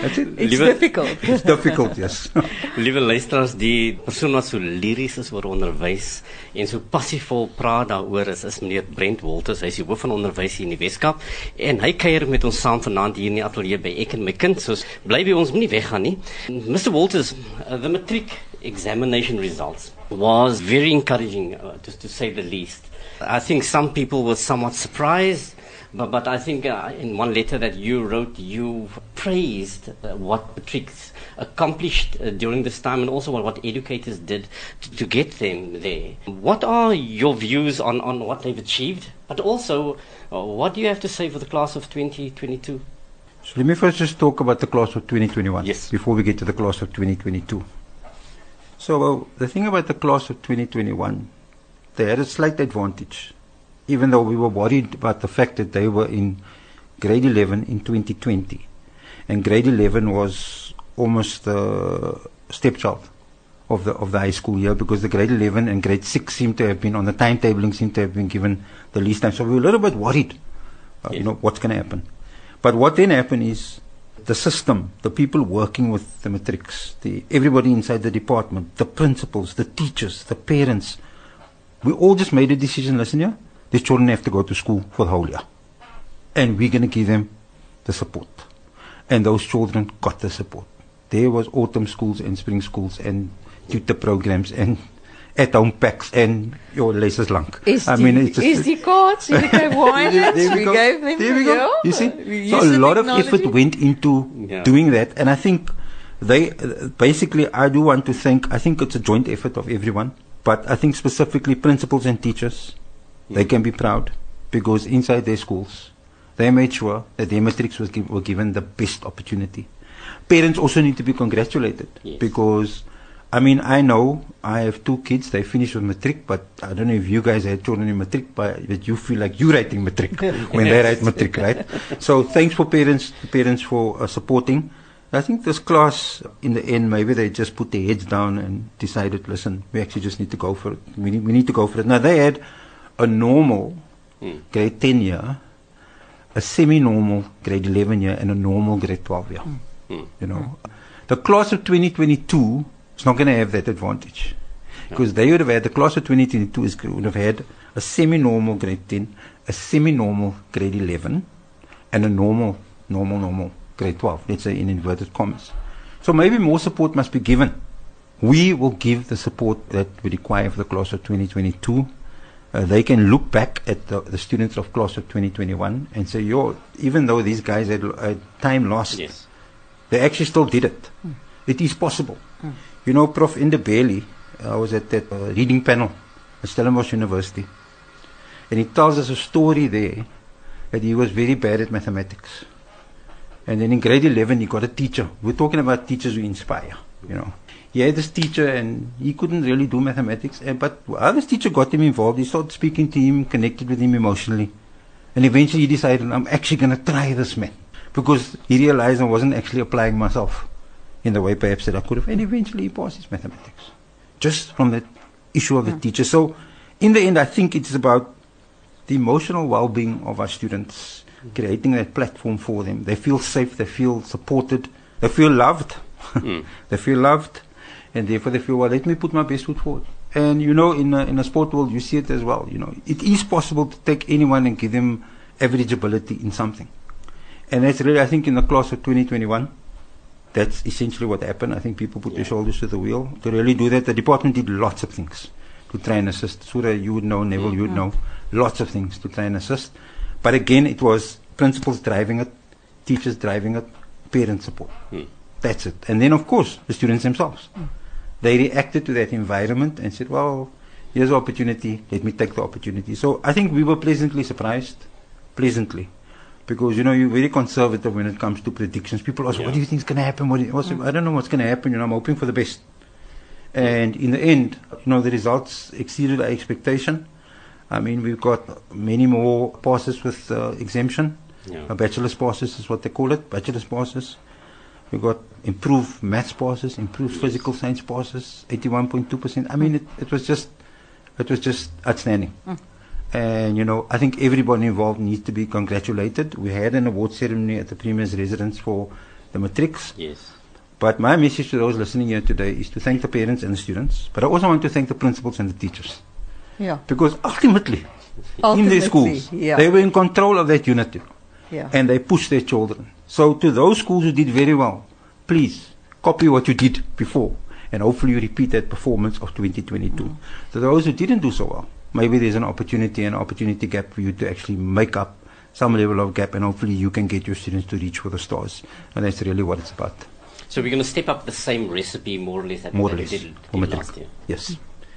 that's 0.00 0.16
it. 0.16 0.28
It's 0.38 0.54
Liewe- 0.54 0.72
difficult. 0.72 1.10
It's 1.22 1.42
difficult, 1.42 1.98
yes. 1.98 2.30
Liewe 2.80 3.00
luisteraars, 3.04 3.52
die 3.60 3.92
persoon 4.06 4.32
wat 4.38 4.46
so 4.48 4.56
liries 4.58 5.18
is 5.20 5.28
oor 5.34 5.44
onderwys 5.50 6.22
en 6.54 6.70
so 6.70 6.80
passievol 6.80 7.50
praat 7.58 7.90
daaroor 7.92 8.30
is 8.32 8.44
is 8.48 8.60
meneer 8.64 8.86
Brent 8.96 9.20
Wolters. 9.26 9.60
Hy 9.60 9.68
is 9.74 9.80
die 9.82 9.84
hoof 9.88 10.00
van 10.06 10.14
onderwys 10.16 10.56
hier 10.56 10.68
in 10.70 10.72
die 10.76 10.80
Weskaap 10.80 11.20
en 11.60 11.82
hy 11.84 11.92
kuier 12.00 12.24
met 12.30 12.46
ons 12.48 12.60
saam 12.64 12.80
vanaand 12.84 13.20
hier 13.20 13.28
in 13.34 13.40
die 13.42 13.44
ateljee 13.44 13.82
by 13.84 13.92
Ek 14.06 14.16
en 14.16 14.24
my 14.24 14.32
kind. 14.32 14.62
Soos 14.64 14.86
bly 15.04 15.20
by 15.28 15.36
ons, 15.36 15.52
moenie 15.52 15.68
weggaan 15.74 16.06
nie. 16.08 16.14
Mr 16.48 16.94
Wolters, 16.94 17.34
uh, 17.66 17.76
the 17.76 17.90
matric 17.92 18.32
examination 18.64 19.36
results 19.44 19.90
was 20.08 20.60
very 20.64 20.92
encouraging 20.96 21.52
uh, 21.60 21.76
to, 21.84 21.92
to 21.98 22.08
say 22.08 22.32
the 22.32 22.42
least. 22.42 22.88
I 23.20 23.40
think 23.40 23.62
some 23.62 23.92
people 23.92 24.24
were 24.24 24.36
somewhat 24.40 24.72
surprised 24.74 25.52
but, 25.94 26.10
but 26.10 26.26
I 26.28 26.38
think 26.38 26.66
uh, 26.66 26.92
in 26.98 27.16
one 27.16 27.32
letter 27.32 27.56
that 27.58 27.76
you 27.76 28.04
wrote, 28.04 28.38
you 28.38 28.88
praised 29.14 29.88
uh, 29.88 30.16
what 30.16 30.56
matrics 30.56 31.12
accomplished 31.38 32.16
uh, 32.20 32.30
during 32.30 32.62
this 32.64 32.80
time 32.80 33.00
and 33.00 33.08
also 33.08 33.30
what, 33.30 33.44
what 33.44 33.64
educators 33.64 34.18
did 34.18 34.46
to, 34.82 34.90
to 34.96 35.06
get 35.06 35.32
them 35.38 35.80
there. 35.80 36.10
What 36.26 36.64
are 36.64 36.92
your 36.92 37.34
views 37.34 37.80
on, 37.80 38.00
on 38.00 38.20
what 38.20 38.42
they've 38.42 38.58
achieved? 38.58 39.10
But 39.28 39.40
also, 39.40 39.94
uh, 40.32 40.42
what 40.42 40.74
do 40.74 40.80
you 40.80 40.88
have 40.88 41.00
to 41.00 41.08
say 41.08 41.28
for 41.28 41.38
the 41.38 41.46
class 41.46 41.76
of 41.76 41.88
2022? 41.90 42.80
So 43.44 43.52
let 43.56 43.66
me 43.66 43.74
first 43.74 43.98
just 43.98 44.18
talk 44.18 44.40
about 44.40 44.60
the 44.60 44.66
class 44.66 44.96
of 44.96 45.06
2021 45.06 45.66
Yes. 45.66 45.90
before 45.90 46.14
we 46.14 46.22
get 46.22 46.38
to 46.38 46.44
the 46.44 46.52
class 46.52 46.82
of 46.82 46.92
2022. 46.92 47.64
So 48.78 49.02
uh, 49.02 49.24
the 49.38 49.48
thing 49.48 49.66
about 49.66 49.86
the 49.86 49.94
class 49.94 50.28
of 50.30 50.36
2021, 50.42 51.28
they 51.96 52.06
had 52.06 52.18
a 52.18 52.24
slight 52.24 52.58
advantage, 52.58 53.32
even 53.86 54.10
though 54.10 54.22
we 54.22 54.36
were 54.36 54.48
worried 54.48 54.94
about 54.94 55.20
the 55.20 55.28
fact 55.28 55.56
that 55.56 55.72
they 55.72 55.88
were 55.88 56.06
in 56.06 56.40
grade 57.00 57.24
11 57.24 57.64
in 57.64 57.80
2020, 57.80 58.66
and 59.28 59.44
grade 59.44 59.66
11 59.66 60.10
was 60.10 60.74
almost 60.96 61.44
the 61.44 62.20
stepchild 62.50 63.08
of 63.70 63.84
the 63.84 63.92
of 63.94 64.12
the 64.12 64.18
high 64.18 64.30
school 64.30 64.58
year 64.58 64.74
because 64.74 65.02
the 65.02 65.08
grade 65.08 65.30
11 65.30 65.68
and 65.68 65.82
grade 65.82 66.04
6 66.04 66.34
seem 66.34 66.54
to 66.54 66.68
have 66.68 66.80
been 66.80 66.94
on 66.94 67.06
the 67.06 67.12
timetabling 67.12 67.74
seem 67.74 67.90
to 67.92 68.02
have 68.02 68.14
been 68.14 68.28
given 68.28 68.64
the 68.92 69.00
least 69.00 69.22
time. 69.22 69.32
So 69.32 69.44
we 69.44 69.52
were 69.52 69.58
a 69.58 69.60
little 69.60 69.80
bit 69.80 69.94
worried, 69.94 70.38
uh, 71.04 71.10
you 71.12 71.22
know, 71.22 71.34
what's 71.40 71.58
going 71.58 71.70
to 71.70 71.76
happen. 71.76 72.02
But 72.60 72.74
what 72.74 72.96
then 72.96 73.10
happened 73.10 73.42
is 73.42 73.80
the 74.24 74.34
system, 74.34 74.92
the 75.02 75.10
people 75.10 75.42
working 75.42 75.90
with 75.90 76.22
the 76.22 76.30
matrics, 76.30 76.94
the 77.02 77.24
everybody 77.30 77.72
inside 77.72 78.02
the 78.02 78.10
department, 78.10 78.76
the 78.76 78.86
principals, 78.86 79.54
the 79.54 79.64
teachers, 79.64 80.24
the 80.24 80.34
parents, 80.34 80.98
we 81.82 81.92
all 81.92 82.14
just 82.14 82.32
made 82.32 82.50
a 82.50 82.56
decision. 82.56 82.96
Listen 82.96 83.20
here, 83.20 83.36
these 83.74 83.82
children 83.82 84.06
have 84.08 84.22
to 84.22 84.30
go 84.30 84.42
to 84.42 84.54
school 84.54 84.84
for 84.94 85.04
the 85.04 85.10
whole 85.10 85.28
year, 85.28 85.42
and 86.34 86.56
we're 86.58 86.70
going 86.70 86.82
to 86.82 86.94
give 86.98 87.08
them 87.08 87.28
the 87.84 87.92
support. 87.92 88.28
And 89.10 89.26
those 89.26 89.42
children 89.44 89.90
got 90.00 90.20
the 90.20 90.30
support. 90.30 90.66
There 91.10 91.30
was 91.30 91.48
autumn 91.52 91.86
schools 91.86 92.20
and 92.20 92.38
spring 92.38 92.62
schools 92.62 92.98
and 93.00 93.30
tutor 93.68 93.94
programs 93.94 94.52
and 94.52 94.78
at-home 95.36 95.72
packs 95.72 96.12
and 96.14 96.54
your 96.74 96.94
laces 96.94 97.28
lang. 97.30 97.52
Is 97.66 97.88
I 97.88 97.96
die, 97.96 98.02
mean, 98.04 98.16
it's 98.18 98.36
just, 98.36 98.46
is 98.46 98.64
die 98.66 98.76
cards, 98.82 99.28
you 99.28 99.40
gave 99.50 99.74
wine, 99.74 100.12
there 100.12 100.54
we 100.56 100.64
go. 100.64 100.72
gave 100.72 101.00
them, 101.02 101.18
There 101.18 101.34
we 101.34 101.44
go. 101.44 101.54
yeah. 101.54 101.68
You 101.84 101.92
see, 101.92 102.08
We 102.08 102.50
so 102.50 102.62
a 102.62 102.78
lot 102.78 102.96
of 102.96 103.06
technology. 103.06 103.28
effort 103.28 103.46
went 103.52 103.74
into 103.76 104.12
Yeah. 104.48 104.62
doing 104.62 104.92
that, 104.92 105.18
and 105.18 105.28
I 105.28 105.34
think 105.34 105.70
they 106.22 106.50
uh, 106.52 106.88
basically. 107.06 107.44
I 107.52 107.68
do 107.68 107.80
want 107.90 108.06
to 108.06 108.14
thank. 108.14 108.46
I 108.54 108.58
think 108.58 108.80
it's 108.80 108.94
a 108.94 109.02
joint 109.10 109.28
effort 109.28 109.56
of 109.58 109.68
everyone, 109.68 110.12
but 110.44 110.64
I 110.70 110.76
think 110.76 110.94
specifically 110.96 111.54
principals 111.56 112.06
and 112.06 112.22
teachers, 112.22 112.74
they 113.30 113.44
can 113.44 113.62
be 113.62 113.72
proud 113.72 114.12
because 114.50 114.86
inside 114.86 115.24
their 115.24 115.36
schools, 115.36 115.90
they 116.36 116.50
made 116.50 116.72
sure 116.72 117.04
that 117.16 117.30
their 117.30 117.40
matrics 117.40 117.78
was 117.78 117.88
giv 117.90 118.08
were 118.10 118.20
given 118.20 118.52
the 118.52 118.60
best 118.60 119.04
opportunity. 119.04 119.66
Parents 120.28 120.58
also 120.58 120.80
need 120.80 120.96
to 120.96 121.02
be 121.02 121.12
congratulated 121.12 121.88
Yes. 122.02 122.18
because. 122.18 122.82
I 123.32 123.40
mean, 123.40 123.58
I 123.64 123.80
know 123.80 124.24
I 124.44 124.60
have 124.60 124.84
two 124.84 124.98
kids. 124.98 125.30
They 125.30 125.42
finished 125.42 125.74
with 125.74 125.82
matric, 125.82 126.24
but 126.24 126.46
I 126.62 126.72
don't 126.72 126.86
know 126.86 126.94
if 126.94 127.08
you 127.08 127.20
guys 127.20 127.42
had 127.42 127.64
children 127.64 127.88
in 127.88 127.98
matric, 127.98 128.32
but 128.32 128.64
but 128.68 128.86
you 128.86 128.96
feel 128.96 129.18
like 129.18 129.40
you're 129.40 129.52
writing 129.52 129.82
matric 129.82 130.20
when 130.54 130.68
they 130.70 130.80
write 130.80 131.02
matric, 131.02 131.36
right? 131.38 131.66
So 131.98 132.22
thanks 132.22 132.54
for 132.54 132.64
parents, 132.64 133.12
parents 133.32 133.60
for 133.60 134.00
uh, 134.00 134.06
supporting. 134.06 134.70
I 135.12 135.20
think 135.20 135.42
this 135.42 135.58
class, 135.58 136.22
in 136.42 136.54
the 136.54 136.64
end, 136.64 136.88
maybe 136.90 137.12
they 137.12 137.28
just 137.28 137.56
put 137.56 137.72
their 137.72 137.82
heads 137.82 138.04
down 138.06 138.38
and 138.38 138.70
decided, 138.78 139.26
listen, 139.26 139.64
we 139.72 139.80
actually 139.80 140.02
just 140.02 140.20
need 140.20 140.30
to 140.30 140.36
go 140.36 140.54
for 140.54 140.74
it. 140.74 140.78
We 140.96 141.10
need, 141.10 141.24
we 141.24 141.32
need 141.32 141.48
to 141.48 141.52
go 141.52 141.66
for 141.66 141.80
it. 141.80 141.86
Now 141.86 141.98
they 141.98 142.18
had 142.18 142.40
a 142.98 143.06
normal 143.06 143.76
Hmm. 144.20 144.38
grade 144.52 144.80
10 144.80 145.00
year, 145.02 145.36
a 146.34 146.40
semi-normal 146.40 147.24
grade 147.42 147.66
11 147.66 148.00
year, 148.00 148.16
and 148.18 148.30
a 148.30 148.34
normal 148.34 148.78
grade 148.78 149.04
12 149.04 149.30
year. 149.32 149.40
Hmm. 149.40 150.04
You 150.20 150.26
know, 150.26 150.56
the 151.08 151.16
class 151.16 151.52
of 151.52 151.64
2022 151.64 152.64
is 152.96 153.04
not 153.04 153.16
going 153.16 153.26
to 153.26 153.36
have 153.36 153.52
that 153.52 153.68
advantage 153.68 154.34
because 154.88 155.12
they 155.14 155.30
would 155.30 155.40
have 155.40 155.50
had 155.50 155.62
the 155.62 155.68
class 155.68 155.96
of 155.96 156.04
2022 156.04 156.64
is 156.64 156.82
would 156.84 157.04
have 157.04 157.14
had 157.16 157.44
a 157.76 157.80
semi-normal 157.80 158.54
grade 158.54 158.88
10, 158.88 159.14
a 159.48 159.52
semi-normal 159.52 160.34
grade 160.52 160.74
11, 160.74 161.26
and 161.92 162.04
a 162.04 162.08
normal, 162.08 162.56
normal, 162.88 163.18
normal 163.18 163.50
grade 163.76 163.98
12. 163.98 164.24
Let's 164.28 164.44
say 164.44 164.58
in 164.58 164.70
inverted 164.70 165.12
commas. 165.12 165.50
So 166.00 166.12
maybe 166.12 166.38
more 166.38 166.58
support 166.58 166.94
must 166.94 167.12
be 167.12 167.20
given. 167.20 167.60
We 168.22 168.54
will 168.54 168.70
give 168.70 169.08
the 169.08 169.16
support 169.16 169.68
that 169.70 169.88
we 170.02 170.10
require 170.10 170.48
for 170.48 170.58
the 170.58 170.64
class 170.64 170.92
of 170.92 171.02
2022. 171.02 171.86
Uh, 172.54 172.64
they 172.64 172.84
can 172.84 173.10
look 173.10 173.32
back 173.32 173.62
at 173.66 173.88
the, 173.88 174.00
the 174.02 174.16
students 174.16 174.56
of 174.56 174.72
class 174.72 174.96
of 174.96 175.02
2021 175.08 175.88
and 175.92 176.08
say, 176.08 176.20
yo, 176.20 176.56
even 176.78 177.04
though 177.06 177.20
these 177.20 177.40
guys 177.40 177.66
had, 177.66 177.82
had 177.98 178.20
time 178.40 178.70
lost, 178.70 178.96
Yes. 179.00 179.26
they 179.90 179.98
actually 179.98 180.26
still 180.26 180.44
did 180.46 180.64
it. 180.64 180.90
It 181.48 181.60
is 181.60 181.74
possible. 181.74 182.16
You 182.86 182.92
know, 182.92 183.08
Prof. 183.08 183.34
Ndebele, 183.34 184.04
I 184.44 184.54
was 184.54 184.72
at 184.72 184.88
that 184.90 185.10
uh, 185.10 185.32
reading 185.34 185.64
panel 185.64 185.90
at 186.42 186.48
Stellenbosch 186.48 186.92
University, 186.92 187.44
and 188.50 188.60
he 188.60 188.66
tells 188.66 188.98
us 188.98 189.10
a 189.10 189.16
story 189.16 189.66
there 189.66 190.06
that 190.70 190.82
he 190.82 190.94
was 190.94 191.10
very 191.10 191.34
bad 191.34 191.60
at 191.60 191.70
mathematics. 191.72 192.44
And 193.48 193.60
then 193.60 193.72
in 193.72 193.80
grade 193.80 194.04
11, 194.04 194.40
he 194.40 194.46
got 194.46 194.62
a 194.62 194.68
teacher. 194.68 195.08
We're 195.22 195.32
talking 195.34 195.58
about 195.60 195.88
teachers 195.88 196.14
who 196.14 196.22
inspire, 196.22 196.76
you 197.08 197.14
know. 197.14 197.32
He 197.72 197.80
had 197.80 197.96
this 197.96 198.08
teacher 198.10 198.46
and 198.46 198.92
he 199.00 199.14
couldn't 199.14 199.42
really 199.42 199.66
do 199.66 199.80
mathematics, 199.80 200.40
and, 200.40 200.58
but 200.58 200.86
this 200.86 201.26
teacher 201.26 201.50
got 201.50 201.74
him 201.74 201.82
involved, 201.82 202.18
he 202.18 202.24
started 202.24 202.52
speaking 202.52 202.90
to 202.90 203.00
him, 203.00 203.24
connected 203.24 203.68
with 203.68 203.80
him 203.80 203.94
emotionally. 203.94 204.50
And 205.16 205.24
eventually 205.24 205.62
he 205.62 205.66
decided, 205.66 206.10
I'm 206.10 206.26
actually 206.28 206.56
going 206.56 206.76
to 206.76 206.82
try 206.82 207.12
this, 207.14 207.36
man. 207.36 207.52
Because 207.92 208.36
he 208.48 208.58
realized 208.58 209.00
I 209.00 209.04
wasn't 209.04 209.34
actually 209.34 209.60
applying 209.60 209.96
myself 209.96 210.48
in 211.04 211.12
the 211.12 211.22
way 211.22 211.34
perhaps 211.34 211.66
that 211.66 211.76
I 211.76 211.80
could 211.80 211.98
have. 211.98 212.08
And 212.08 212.20
eventually 212.20 212.64
he 212.64 212.68
passed 212.68 212.96
his 212.96 213.10
mathematics. 213.10 213.70
Just 214.18 214.52
from 214.52 214.70
that 214.70 214.84
issue 215.32 215.58
of 215.58 215.66
the 215.66 215.72
hmm. 215.72 215.80
teacher. 215.80 216.04
So 216.04 216.34
in 216.80 216.92
the 216.92 217.00
end, 217.00 217.18
I 217.18 217.24
think 217.24 217.54
it's 217.54 217.74
about 217.74 218.14
the 218.86 218.96
emotional 218.96 219.46
well-being 219.46 220.02
of 220.04 220.20
our 220.20 220.28
students, 220.28 221.04
creating 221.34 221.72
that 221.72 221.94
platform 221.94 222.38
for 222.38 222.64
them. 222.64 222.84
They 222.84 222.96
feel 222.96 223.18
safe, 223.18 223.56
they 223.56 223.64
feel 223.64 224.02
supported, 224.02 224.68
they 225.00 225.08
feel 225.08 225.30
loved. 225.30 225.76
Mm. 226.14 226.44
they 226.68 226.76
feel 226.76 226.98
loved, 226.98 227.40
and 227.94 228.08
therefore 228.08 228.32
they 228.32 228.38
feel, 228.38 228.56
well, 228.56 228.70
let 228.70 228.86
me 228.86 228.94
put 228.94 229.12
my 229.12 229.22
best 229.22 229.46
foot 229.46 229.58
forward. 229.58 229.84
And 230.14 230.40
you 230.40 230.54
know, 230.54 230.72
in 230.72 230.94
a, 230.94 231.04
in 231.06 231.18
a 231.18 231.24
sport 231.24 231.52
world, 231.52 231.72
you 231.72 231.80
see 231.80 231.96
it 231.96 232.10
as 232.10 232.22
well. 232.22 232.48
You 232.50 232.58
know, 232.58 232.74
it 232.86 233.02
is 233.02 233.24
possible 233.24 233.66
to 233.66 233.78
take 233.78 234.08
anyone 234.08 234.46
and 234.46 234.58
give 234.58 234.72
them 234.72 235.04
average 235.40 235.72
ability 235.72 236.18
in 236.22 236.30
something. 236.30 236.68
And 237.50 237.64
that's 237.64 237.80
really, 237.80 238.00
I 238.00 238.06
think, 238.06 238.26
in 238.26 238.34
the 238.34 238.42
class 238.42 238.72
of 238.72 238.82
2021, 238.82 239.48
that's 240.32 240.64
essentially 240.66 241.06
what 241.06 241.22
happened. 241.22 241.54
I 241.54 241.58
think 241.58 241.76
people 241.76 242.00
put 242.00 242.14
their 242.14 242.24
shoulders 242.24 242.60
to 242.60 242.66
the 242.66 242.78
wheel 242.78 243.12
to 243.22 243.30
really 243.30 243.54
do 243.54 243.68
that. 243.70 243.86
The 243.86 243.94
department 243.94 244.34
did 244.36 244.48
lots 244.48 244.82
of 244.82 244.90
things 244.90 245.28
to 245.70 245.78
try 245.78 245.96
and 245.96 246.08
assist. 246.08 246.44
Sura, 246.44 246.74
you 246.74 246.94
would 246.94 247.04
know, 247.04 247.24
Neville, 247.24 247.54
you 247.54 247.62
would 247.62 247.72
know, 247.72 247.92
lots 248.32 248.60
of 248.60 248.70
things 248.70 248.98
to 248.98 249.08
try 249.08 249.24
and 249.24 249.36
assist. 249.36 249.72
But 250.22 250.34
again, 250.34 250.66
it 250.66 250.80
was 250.80 251.18
principals 251.36 251.80
driving 251.80 252.20
it, 252.20 252.32
teachers 252.86 253.16
driving 253.16 253.56
it, 253.56 253.64
parent 254.10 254.42
support. 254.42 254.70
Hmm. 254.90 255.02
That's 255.44 255.66
it. 255.66 255.78
And 255.88 256.00
then, 256.00 256.12
of 256.18 256.26
course, 256.26 256.58
the 256.66 256.72
students 256.72 257.02
themselves. 257.04 257.48
They 258.22 258.38
reacted 258.38 258.86
to 258.86 258.92
that 258.94 259.12
environment 259.12 259.78
and 259.78 259.92
said, 259.92 260.08
well, 260.08 260.50
here's 260.94 261.10
an 261.10 261.16
opportunity, 261.16 261.72
let 261.90 262.02
me 262.02 262.12
take 262.12 262.34
the 262.34 262.42
opportunity. 262.42 262.94
So 262.94 263.20
I 263.22 263.32
think 263.34 263.52
we 263.52 263.62
were 263.62 263.76
pleasantly 263.76 264.22
surprised, 264.24 264.78
pleasantly, 265.36 265.88
Because 266.46 266.76
you 266.78 266.84
know 266.84 266.92
you're 266.92 267.08
very 267.08 267.30
conservative 267.30 267.94
when 267.94 268.06
it 268.06 268.18
comes 268.18 268.40
to 268.42 268.50
predictions. 268.50 269.00
People 269.02 269.26
ask, 269.28 269.38
Yeah. 269.38 269.46
"What 269.46 269.54
do 269.54 269.60
you 269.60 269.66
think 269.68 269.78
is 269.82 269.88
going 269.90 269.96
to 269.96 270.08
happen?" 270.10 270.28
What 270.28 270.40
what's, 270.56 270.70
I 270.88 270.90
don't 270.92 271.04
know 271.08 271.14
what's 271.16 271.30
going 271.32 271.40
to 271.40 271.50
happen. 271.54 271.72
You 271.72 271.78
know, 271.78 271.84
I'm 271.88 271.96
hoping 271.98 272.16
for 272.16 272.26
the 272.26 272.36
best. 272.40 272.60
And 273.54 273.96
in 273.96 274.10
the 274.10 274.20
end, 274.20 274.50
you 274.82 274.88
know, 274.90 275.00
the 275.00 275.10
results 275.10 275.72
exceeded 275.72 276.20
our 276.20 276.30
expectation. 276.36 276.94
I 277.70 277.80
mean, 277.80 278.02
we've 278.06 278.20
got 278.20 278.40
many 278.74 279.06
more 279.06 279.52
passes 279.68 280.04
with 280.04 280.30
uh, 280.30 280.52
exemption. 280.66 281.16
Yeah. 281.46 281.72
A 281.72 281.74
bachelor's 281.74 282.14
passes 282.14 282.58
is 282.60 282.68
what 282.68 282.80
they 282.82 282.90
call 282.98 283.12
it, 283.16 283.30
bachelor's 283.30 283.64
passes. 283.64 284.16
We've 284.94 285.02
got 285.02 285.18
improved 285.42 286.04
maths 286.04 286.32
passes, 286.32 286.78
improved 286.78 287.20
physical 287.20 287.52
science 287.52 287.80
passes, 287.80 288.46
81.2%. 288.48 289.48
I 289.50 289.56
mean, 289.56 289.74
it, 289.74 289.82
it 289.98 290.12
was 290.12 290.24
just, 290.24 290.48
it 291.18 291.28
was 291.28 291.40
just 291.40 291.72
outstanding. 291.84 292.32
Hmm. 292.44 292.54
And, 293.12 293.56
you 293.56 293.64
know, 293.64 293.88
I 293.90 293.98
think 293.98 294.22
everybody 294.22 294.66
involved 294.66 295.00
needs 295.00 295.24
to 295.24 295.32
be 295.32 295.46
congratulated. 295.46 296.36
We 296.36 296.50
had 296.50 296.76
an 296.76 296.86
award 296.86 297.12
ceremony 297.12 297.58
at 297.58 297.66
the 297.66 297.74
Premier's 297.74 298.16
residence 298.16 298.60
for 298.60 298.88
the 299.32 299.40
matrics. 299.40 299.94
Yes. 299.96 300.30
But 300.78 301.00
my 301.00 301.16
message 301.16 301.50
to 301.50 301.58
those 301.58 301.76
listening 301.76 302.08
here 302.08 302.20
today 302.20 302.52
is 302.52 302.70
to 302.70 302.78
thank 302.78 303.02
the 303.02 303.08
parents 303.08 303.42
and 303.42 303.52
the 303.52 303.56
students. 303.56 304.08
But 304.12 304.22
I 304.22 304.28
also 304.28 304.46
want 304.46 304.62
to 304.62 304.68
thank 304.68 304.86
the 304.86 304.94
principals 304.94 305.40
and 305.40 305.50
the 305.50 305.58
teachers. 305.58 306.02
Ja. 306.60 306.78
Because 306.86 307.18
ultimately, 307.24 307.78
in 307.78 308.44
Ultimately, 308.44 308.78
their 308.78 308.88
schools, 308.88 309.32
yeah. 309.32 309.56
they 309.56 309.68
were 309.68 309.80
in 309.80 309.90
control 309.90 310.38
of 310.38 310.46
that 310.46 310.68
unity 310.68 311.02
Ja. 311.50 311.68
and 311.72 311.88
they 311.88 311.98
pushed 311.98 312.30
their 312.30 312.42
children. 312.42 312.93
So 313.14 313.34
to 313.34 313.52
those 313.52 313.78
schools 313.78 314.02
who 314.02 314.10
did 314.10 314.28
very 314.30 314.54
well, 314.54 314.84
please 315.28 315.70
copy 316.02 316.26
what 316.26 316.48
you 316.48 316.54
did 316.54 316.82
before 316.96 317.36
and 317.70 317.80
hopefully 317.80 318.14
you 318.14 318.18
repeat 318.18 318.50
that 318.50 318.68
performance 318.68 319.18
of 319.22 319.32
2022. 319.36 320.16
To 320.50 320.58
those 320.58 320.86
who 320.86 320.92
didn't 320.92 321.20
do 321.20 321.30
so 321.30 321.44
well, 321.44 321.68
maybe 321.92 322.18
there's 322.18 322.34
an 322.34 322.42
opportunity, 322.42 323.04
an 323.04 323.14
opportunity 323.14 323.68
gap 323.68 323.94
for 323.94 324.00
you 324.00 324.10
to 324.10 324.28
actually 324.28 324.56
make 324.56 324.96
up 324.96 325.16
some 325.52 325.76
level 325.76 326.00
of 326.00 326.12
gap 326.12 326.34
and 326.34 326.44
hopefully 326.44 326.72
you 326.72 326.90
can 326.90 327.06
get 327.06 327.24
your 327.24 327.36
students 327.36 327.68
to 327.68 327.76
reach 327.76 328.00
for 328.00 328.08
the 328.08 328.18
stars. 328.18 328.64
And 328.96 329.04
that's 329.04 329.22
really 329.22 329.44
what 329.44 329.60
it's 329.60 329.70
about. 329.70 329.94
So 330.48 330.60
we're 330.60 330.70
going 330.70 330.82
to 330.82 330.88
step 330.88 331.08
up 331.08 331.24
the 331.24 331.30
same 331.30 331.70
recipe 331.70 332.18
more 332.18 332.40
or 332.40 332.48
less 332.48 332.62
that, 332.62 332.74
More 332.74 332.90
or 332.90 332.96
less. 332.96 333.12
we 333.12 333.18
did, 333.18 333.36
did 333.52 333.70
last 333.70 333.96
year. 333.96 334.08
Yes. 334.26 334.56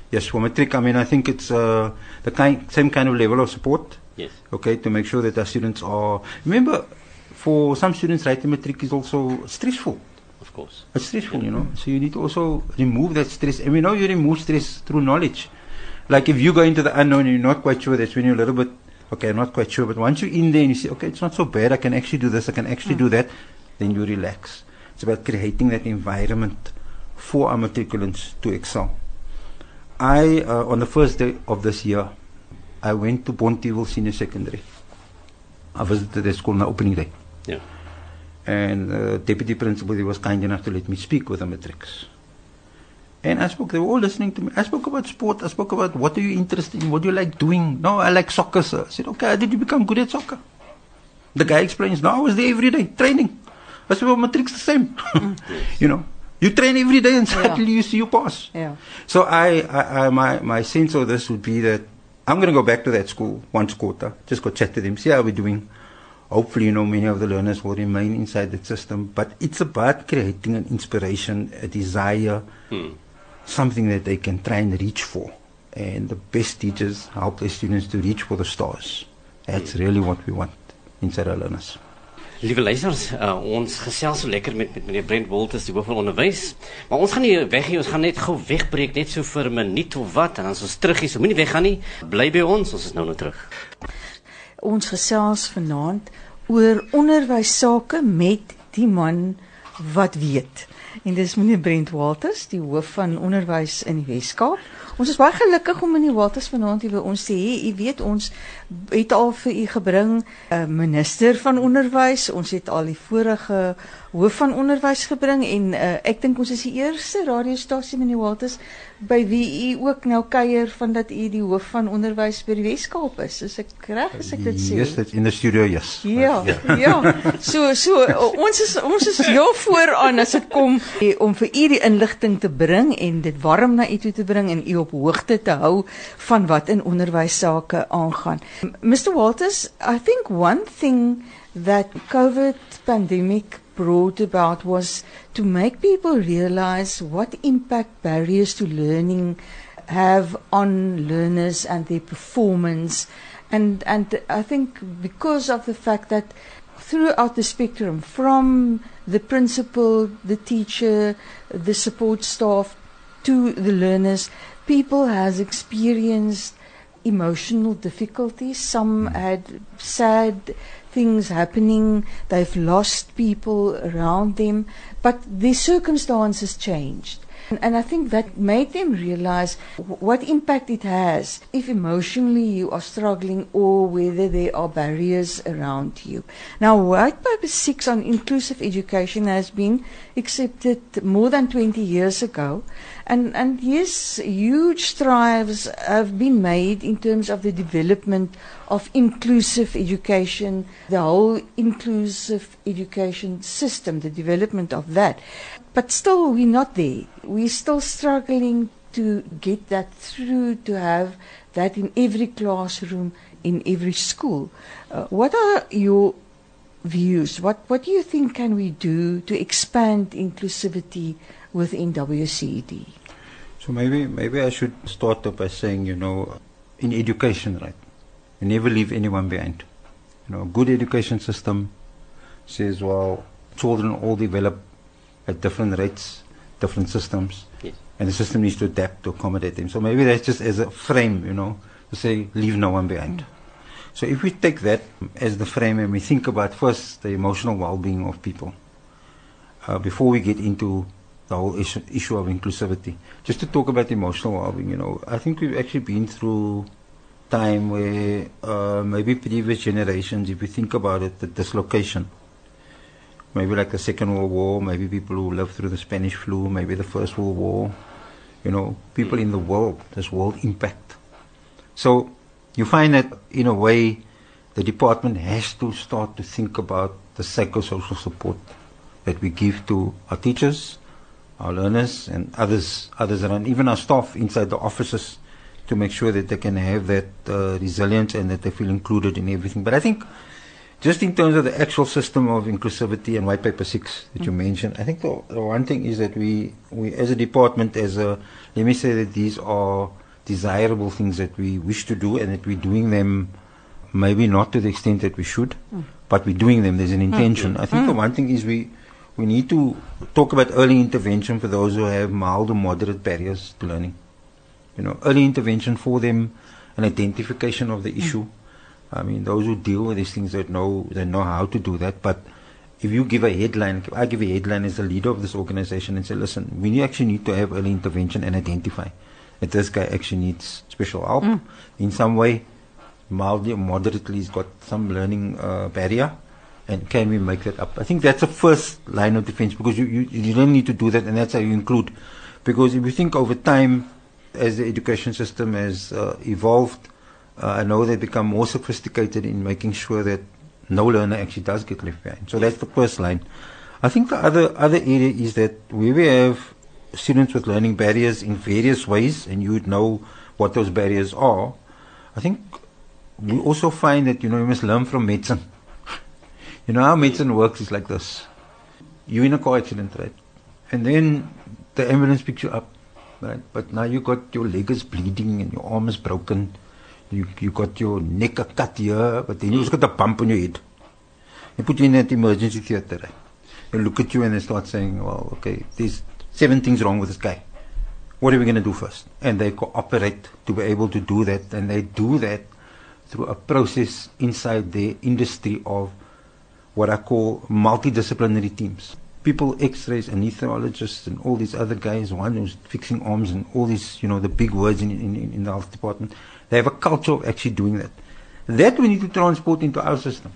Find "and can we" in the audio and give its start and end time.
336.67-337.17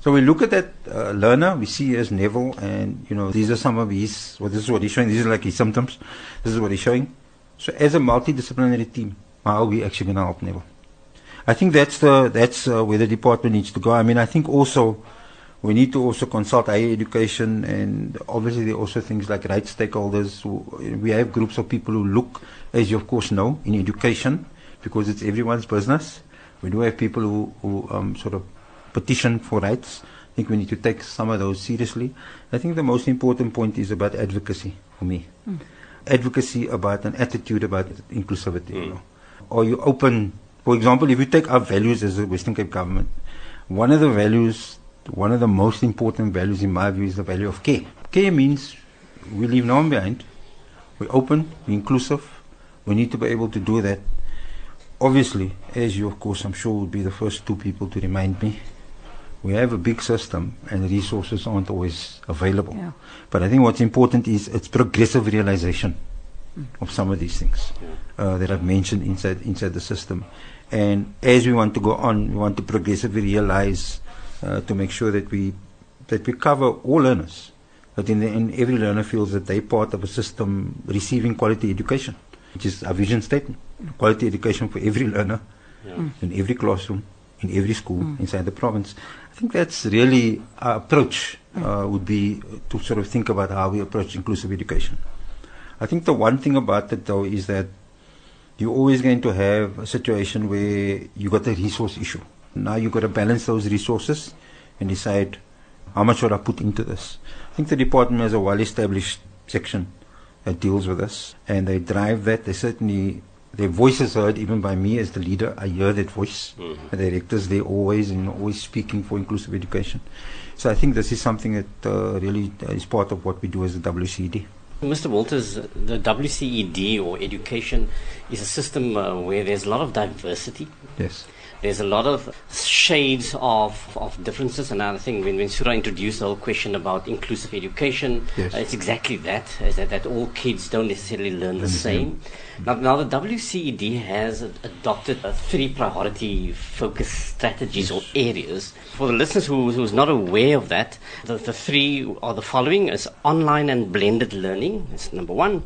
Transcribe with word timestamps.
So 0.00 0.12
we 0.12 0.22
look 0.22 0.40
at 0.42 0.50
that 0.50 0.72
uh, 0.90 1.10
learner, 1.10 1.54
we 1.56 1.66
see 1.66 1.94
as 1.96 2.10
Neville, 2.10 2.54
and 2.58 3.06
you 3.10 3.16
know 3.16 3.30
these 3.30 3.50
are 3.50 3.56
some 3.56 3.76
of 3.76 3.90
his. 3.90 4.36
Well, 4.40 4.48
this 4.48 4.62
is 4.62 4.70
what 4.70 4.82
he's 4.82 4.92
showing. 4.92 5.08
These 5.08 5.26
are 5.26 5.28
like 5.28 5.44
his 5.44 5.56
symptoms. 5.56 5.98
This 6.42 6.54
is 6.54 6.60
what 6.60 6.70
he's 6.70 6.80
showing. 6.80 7.14
So 7.58 7.74
as 7.74 7.94
a 7.94 7.98
multidisciplinary 7.98 8.90
team, 8.90 9.16
how 9.44 9.62
are 9.62 9.64
we 9.66 9.84
actually 9.84 10.06
going 10.06 10.16
to 10.16 10.24
help 10.24 10.40
Neville? 10.42 10.64
I 11.46 11.54
think 11.54 11.74
that's 11.74 11.98
the 11.98 12.30
that's 12.32 12.66
uh, 12.66 12.82
where 12.84 12.98
the 12.98 13.06
department 13.06 13.56
needs 13.56 13.70
to 13.72 13.80
go. 13.80 13.92
I 13.92 14.02
mean, 14.02 14.16
I 14.16 14.26
think 14.26 14.48
also 14.48 15.02
we 15.60 15.74
need 15.74 15.92
to 15.92 16.02
also 16.02 16.26
consult 16.26 16.66
higher 16.66 16.90
education, 16.90 17.64
and 17.64 18.16
obviously 18.28 18.64
there 18.64 18.74
are 18.74 18.78
also 18.78 19.00
things 19.00 19.28
like 19.28 19.44
rights 19.44 19.74
stakeholders. 19.74 20.44
We 21.00 21.10
have 21.10 21.32
groups 21.32 21.58
of 21.58 21.68
people 21.68 21.92
who 21.94 22.06
look, 22.06 22.40
as 22.72 22.90
you 22.90 22.96
of 22.96 23.06
course 23.06 23.32
know, 23.32 23.58
in 23.64 23.74
education, 23.74 24.46
because 24.82 25.08
it's 25.08 25.22
everyone's 25.22 25.66
business. 25.66 26.20
We 26.62 26.70
do 26.70 26.80
have 26.80 26.96
people 26.96 27.22
who, 27.22 27.52
who 27.60 27.88
um, 27.90 28.16
sort 28.16 28.34
of 28.34 28.42
petition 29.00 29.38
for 29.38 29.60
rights. 29.60 30.02
I 30.02 30.32
think 30.36 30.50
we 30.50 30.56
need 30.56 30.68
to 30.70 30.76
take 30.76 31.02
some 31.02 31.30
of 31.30 31.38
those 31.38 31.60
seriously. 31.60 32.14
I 32.52 32.58
think 32.58 32.76
the 32.76 32.82
most 32.82 33.08
important 33.08 33.54
point 33.54 33.78
is 33.78 33.90
about 33.90 34.14
advocacy 34.14 34.74
for 34.98 35.04
me. 35.04 35.26
Hmm. 35.44 35.56
Advocacy 36.06 36.66
about 36.68 37.04
an 37.04 37.14
attitude 37.16 37.64
about 37.64 37.86
inclusivity. 38.10 38.70
You 38.70 38.82
hmm. 38.82 38.90
know. 38.90 39.02
Are 39.50 39.64
you 39.64 39.80
open? 39.80 40.32
For 40.64 40.74
example, 40.74 41.10
if 41.10 41.18
you 41.18 41.26
take 41.26 41.50
our 41.50 41.60
values 41.60 42.02
as 42.02 42.18
a 42.18 42.26
Western 42.26 42.54
Cape 42.54 42.70
government, 42.70 43.08
one 43.68 43.92
of 43.92 44.00
the 44.00 44.10
values, 44.10 44.78
one 45.10 45.32
of 45.32 45.40
the 45.40 45.48
most 45.48 45.82
important 45.82 46.32
values 46.32 46.62
in 46.62 46.72
my 46.72 46.90
view 46.90 47.04
is 47.04 47.16
the 47.16 47.22
value 47.22 47.48
of 47.48 47.62
care. 47.62 47.82
Care 48.10 48.32
means 48.32 48.76
we 49.32 49.46
leave 49.46 49.64
no 49.64 49.76
one 49.76 49.90
behind. 49.90 50.24
We're 50.98 51.10
open, 51.10 51.50
we're 51.66 51.74
inclusive. 51.74 52.24
We 52.84 52.94
need 52.94 53.10
to 53.12 53.18
be 53.18 53.26
able 53.28 53.48
to 53.50 53.60
do 53.60 53.80
that. 53.82 54.00
Obviously, 55.00 55.52
as 55.74 55.96
you, 55.96 56.08
of 56.08 56.18
course, 56.18 56.44
I'm 56.44 56.52
sure 56.52 56.80
would 56.80 56.90
be 56.90 57.02
the 57.02 57.10
first 57.10 57.46
two 57.46 57.54
people 57.54 57.86
to 57.88 58.00
remind 58.00 58.42
me, 58.42 58.58
we 59.42 59.54
have 59.54 59.72
a 59.72 59.78
big 59.78 60.02
system 60.02 60.56
and 60.70 60.90
resources 60.90 61.46
aren't 61.46 61.70
always 61.70 62.20
available. 62.28 62.74
Yeah. 62.74 62.92
But 63.30 63.42
I 63.42 63.48
think 63.48 63.62
what's 63.62 63.80
important 63.80 64.26
is 64.28 64.48
it's 64.48 64.68
progressive 64.68 65.26
realization 65.26 65.96
of 66.80 66.90
some 66.90 67.10
of 67.10 67.20
these 67.20 67.38
things 67.38 67.72
uh, 68.18 68.36
that 68.38 68.50
I've 68.50 68.64
mentioned 68.64 69.02
inside 69.04 69.42
inside 69.42 69.74
the 69.74 69.80
system. 69.80 70.24
And 70.70 71.14
as 71.22 71.46
we 71.46 71.52
want 71.52 71.74
to 71.74 71.80
go 71.80 71.94
on, 71.94 72.30
we 72.30 72.36
want 72.36 72.56
to 72.56 72.62
progressively 72.62 73.22
realize 73.22 74.00
uh, 74.42 74.60
to 74.62 74.74
make 74.74 74.90
sure 74.90 75.10
that 75.12 75.30
we 75.30 75.54
that 76.08 76.26
we 76.26 76.32
cover 76.32 76.70
all 76.70 77.02
learners. 77.02 77.52
That 77.94 78.10
in 78.10 78.20
the 78.20 78.28
end, 78.28 78.54
every 78.54 78.76
learner 78.76 79.02
feels 79.02 79.32
that 79.32 79.46
they're 79.46 79.62
part 79.62 79.92
of 79.94 80.04
a 80.04 80.06
system 80.06 80.82
receiving 80.86 81.34
quality 81.34 81.70
education, 81.70 82.14
which 82.54 82.66
is 82.66 82.82
our 82.84 82.94
vision 82.94 83.22
statement. 83.22 83.58
Quality 83.96 84.26
education 84.26 84.68
for 84.68 84.78
every 84.78 85.06
learner 85.06 85.40
in 86.22 86.32
every 86.34 86.54
classroom, 86.54 87.02
in 87.40 87.56
every 87.56 87.74
school 87.74 88.00
inside 88.18 88.44
the 88.44 88.52
province. 88.52 88.94
I 89.30 89.34
think 89.34 89.52
that's 89.52 89.86
really 89.86 90.42
our 90.58 90.76
approach 90.76 91.38
uh, 91.54 91.86
would 91.88 92.04
be 92.04 92.42
to 92.68 92.78
sort 92.80 92.98
of 92.98 93.06
think 93.06 93.28
about 93.28 93.50
how 93.50 93.70
we 93.70 93.80
approach 93.80 94.16
inclusive 94.16 94.52
education. 94.52 94.98
I 95.80 95.86
think 95.86 96.04
the 96.04 96.12
one 96.12 96.38
thing 96.38 96.56
about 96.56 96.92
it 96.92 97.06
though 97.06 97.24
is 97.24 97.46
that 97.46 97.66
you're 98.58 98.74
always 98.74 99.02
going 99.02 99.20
to 99.20 99.32
have 99.32 99.78
a 99.78 99.86
situation 99.86 100.48
where 100.48 101.02
you 101.14 101.30
got 101.30 101.46
a 101.46 101.52
resource 101.52 101.96
issue. 101.96 102.20
Now 102.54 102.74
you've 102.74 102.92
got 102.92 103.00
to 103.00 103.08
balance 103.08 103.46
those 103.46 103.70
resources 103.70 104.34
and 104.80 104.88
decide 104.88 105.38
how 105.94 106.02
much 106.02 106.18
should 106.18 106.32
I 106.32 106.38
put 106.38 106.60
into 106.60 106.82
this. 106.82 107.18
I 107.52 107.54
think 107.54 107.68
the 107.68 107.76
department 107.76 108.22
has 108.22 108.32
a 108.32 108.40
well-established 108.40 109.20
section 109.46 109.92
that 110.44 110.60
deals 110.60 110.86
with 110.88 110.98
this, 110.98 111.34
and 111.46 111.66
they 111.66 111.78
drive 111.78 112.24
that. 112.24 112.44
They 112.44 112.52
certainly 112.52 113.22
their 113.54 113.68
voice 113.68 114.00
is 114.00 114.14
heard 114.14 114.38
even 114.38 114.60
by 114.60 114.74
me 114.74 114.98
as 114.98 115.12
the 115.12 115.20
leader. 115.20 115.54
I 115.56 115.68
hear 115.68 115.92
that 115.92 116.10
voice. 116.10 116.54
Mhm. 116.58 116.90
The 116.90 116.96
directors, 116.96 117.48
they 117.48 117.60
always, 117.60 118.10
you 118.10 118.18
know, 118.18 118.32
always 118.32 118.60
speaking 118.62 119.02
for 119.02 119.18
inclusive 119.18 119.54
education. 119.54 120.00
So 120.56 120.70
I 120.70 120.74
think 120.74 120.94
this 120.94 121.12
is 121.12 121.20
something 121.20 121.54
that 121.54 121.86
uh, 121.86 122.18
really 122.20 122.52
uh, 122.68 122.72
is 122.72 122.84
part 122.84 123.10
of 123.12 123.24
what 123.24 123.40
we 123.42 123.48
do 123.48 123.64
as 123.64 123.78
the 123.80 123.90
WCD. 123.92 124.44
Mr. 124.82 125.06
Walters, 125.10 125.54
the 125.54 125.98
WCED 125.98 127.00
or 127.04 127.18
education 127.20 127.88
is 128.30 128.40
a 128.40 128.44
system 128.44 128.96
uh, 128.96 129.18
where 129.20 129.42
there's 129.42 129.64
a 129.64 129.68
lot 129.70 129.80
of 129.80 129.92
diversity. 129.92 130.68
Yes. 130.98 131.26
There's 131.62 131.80
a 131.80 131.84
lot 131.84 132.06
of 132.06 132.32
shades 132.52 133.34
of, 133.40 133.96
of 133.96 134.22
differences, 134.22 134.70
and 134.70 134.80
I 134.80 134.96
think 134.98 135.24
when, 135.24 135.36
when 135.36 135.48
Surah 135.48 135.72
introduced 135.72 136.20
the 136.20 136.26
whole 136.26 136.36
question 136.36 136.76
about 136.76 137.08
inclusive 137.08 137.52
education, 137.54 138.28
Yes. 138.36 138.54
uh, 138.54 138.58
it's 138.58 138.72
exactly 138.72 139.16
that, 139.16 139.48
is 139.60 139.74
that, 139.74 139.90
that 139.90 140.06
all 140.06 140.28
kids 140.28 140.68
don't 140.68 140.86
necessarily 140.86 141.32
learn 141.32 141.56
the 141.56 141.62
Learn 141.62 141.62
the 141.62 141.68
same. 141.68 142.20
Now, 142.66 142.74
now, 142.74 142.96
the 142.96 143.20
WCED 143.20 144.02
has 144.02 144.42
adopted 144.42 145.22
three 145.22 145.68
priority 145.68 146.52
focus 146.52 147.08
strategies 147.08 147.92
or 147.92 148.02
areas. 148.16 148.72
For 148.94 149.06
the 149.06 149.12
listeners 149.12 149.46
who, 149.46 149.70
who's 149.70 149.92
not 149.92 150.08
aware 150.08 150.56
of 150.56 150.68
that, 150.68 150.98
the, 151.24 151.36
the 151.36 151.52
three 151.52 152.12
are 152.20 152.34
the 152.34 152.42
following: 152.42 152.88
is 152.88 153.08
online 153.24 153.70
and 153.70 153.92
blended 153.92 154.32
learning. 154.32 154.88
That's 154.90 155.12
number 155.12 155.32
one. 155.32 155.62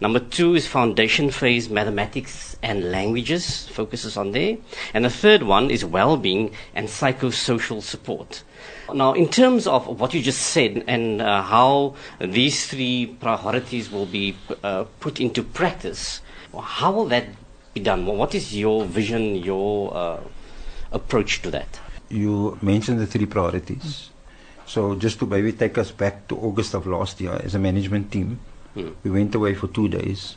Number 0.00 0.20
two 0.20 0.54
is 0.54 0.68
foundation 0.68 1.32
phase 1.32 1.68
mathematics 1.68 2.56
and 2.62 2.92
languages, 2.92 3.66
focuses 3.66 4.16
on 4.16 4.30
there. 4.30 4.56
And 4.94 5.04
the 5.04 5.10
third 5.10 5.42
one 5.42 5.68
is 5.68 5.84
well-being 5.84 6.54
and 6.76 6.86
psychosocial 6.86 7.82
support. 7.82 8.44
Now, 8.94 9.14
in 9.14 9.28
terms 9.28 9.66
of 9.66 10.00
what 10.00 10.14
you 10.14 10.22
just 10.22 10.42
said 10.42 10.84
and 10.86 11.20
uh, 11.20 11.42
how 11.42 11.96
these 12.20 12.68
three 12.68 13.06
priorities 13.20 13.90
will 13.90 14.06
be 14.06 14.36
uh, 14.62 14.84
put 15.00 15.20
into 15.20 15.42
practice, 15.42 16.20
how 16.60 16.92
will 16.92 17.06
that 17.06 17.26
be 17.74 17.80
done? 17.80 18.06
What 18.06 18.34
is 18.34 18.56
your 18.56 18.84
vision, 18.84 19.36
your 19.36 19.94
uh, 19.96 20.20
approach 20.92 21.42
to 21.42 21.50
that? 21.50 21.80
You 22.08 22.58
mentioned 22.62 23.00
the 23.00 23.06
three 23.06 23.26
priorities. 23.26 24.10
So 24.66 24.94
just 24.96 25.18
to 25.20 25.26
maybe 25.26 25.52
take 25.52 25.78
us 25.78 25.90
back 25.90 26.26
to 26.28 26.36
August 26.36 26.74
of 26.74 26.86
last 26.86 27.20
year 27.20 27.40
as 27.42 27.54
a 27.54 27.58
management 27.58 28.10
team, 28.12 28.40
Hmm. 28.76 28.90
we 29.02 29.10
went 29.10 29.34
away 29.34 29.54
for 29.54 29.68
two 29.68 29.88
days 29.88 30.36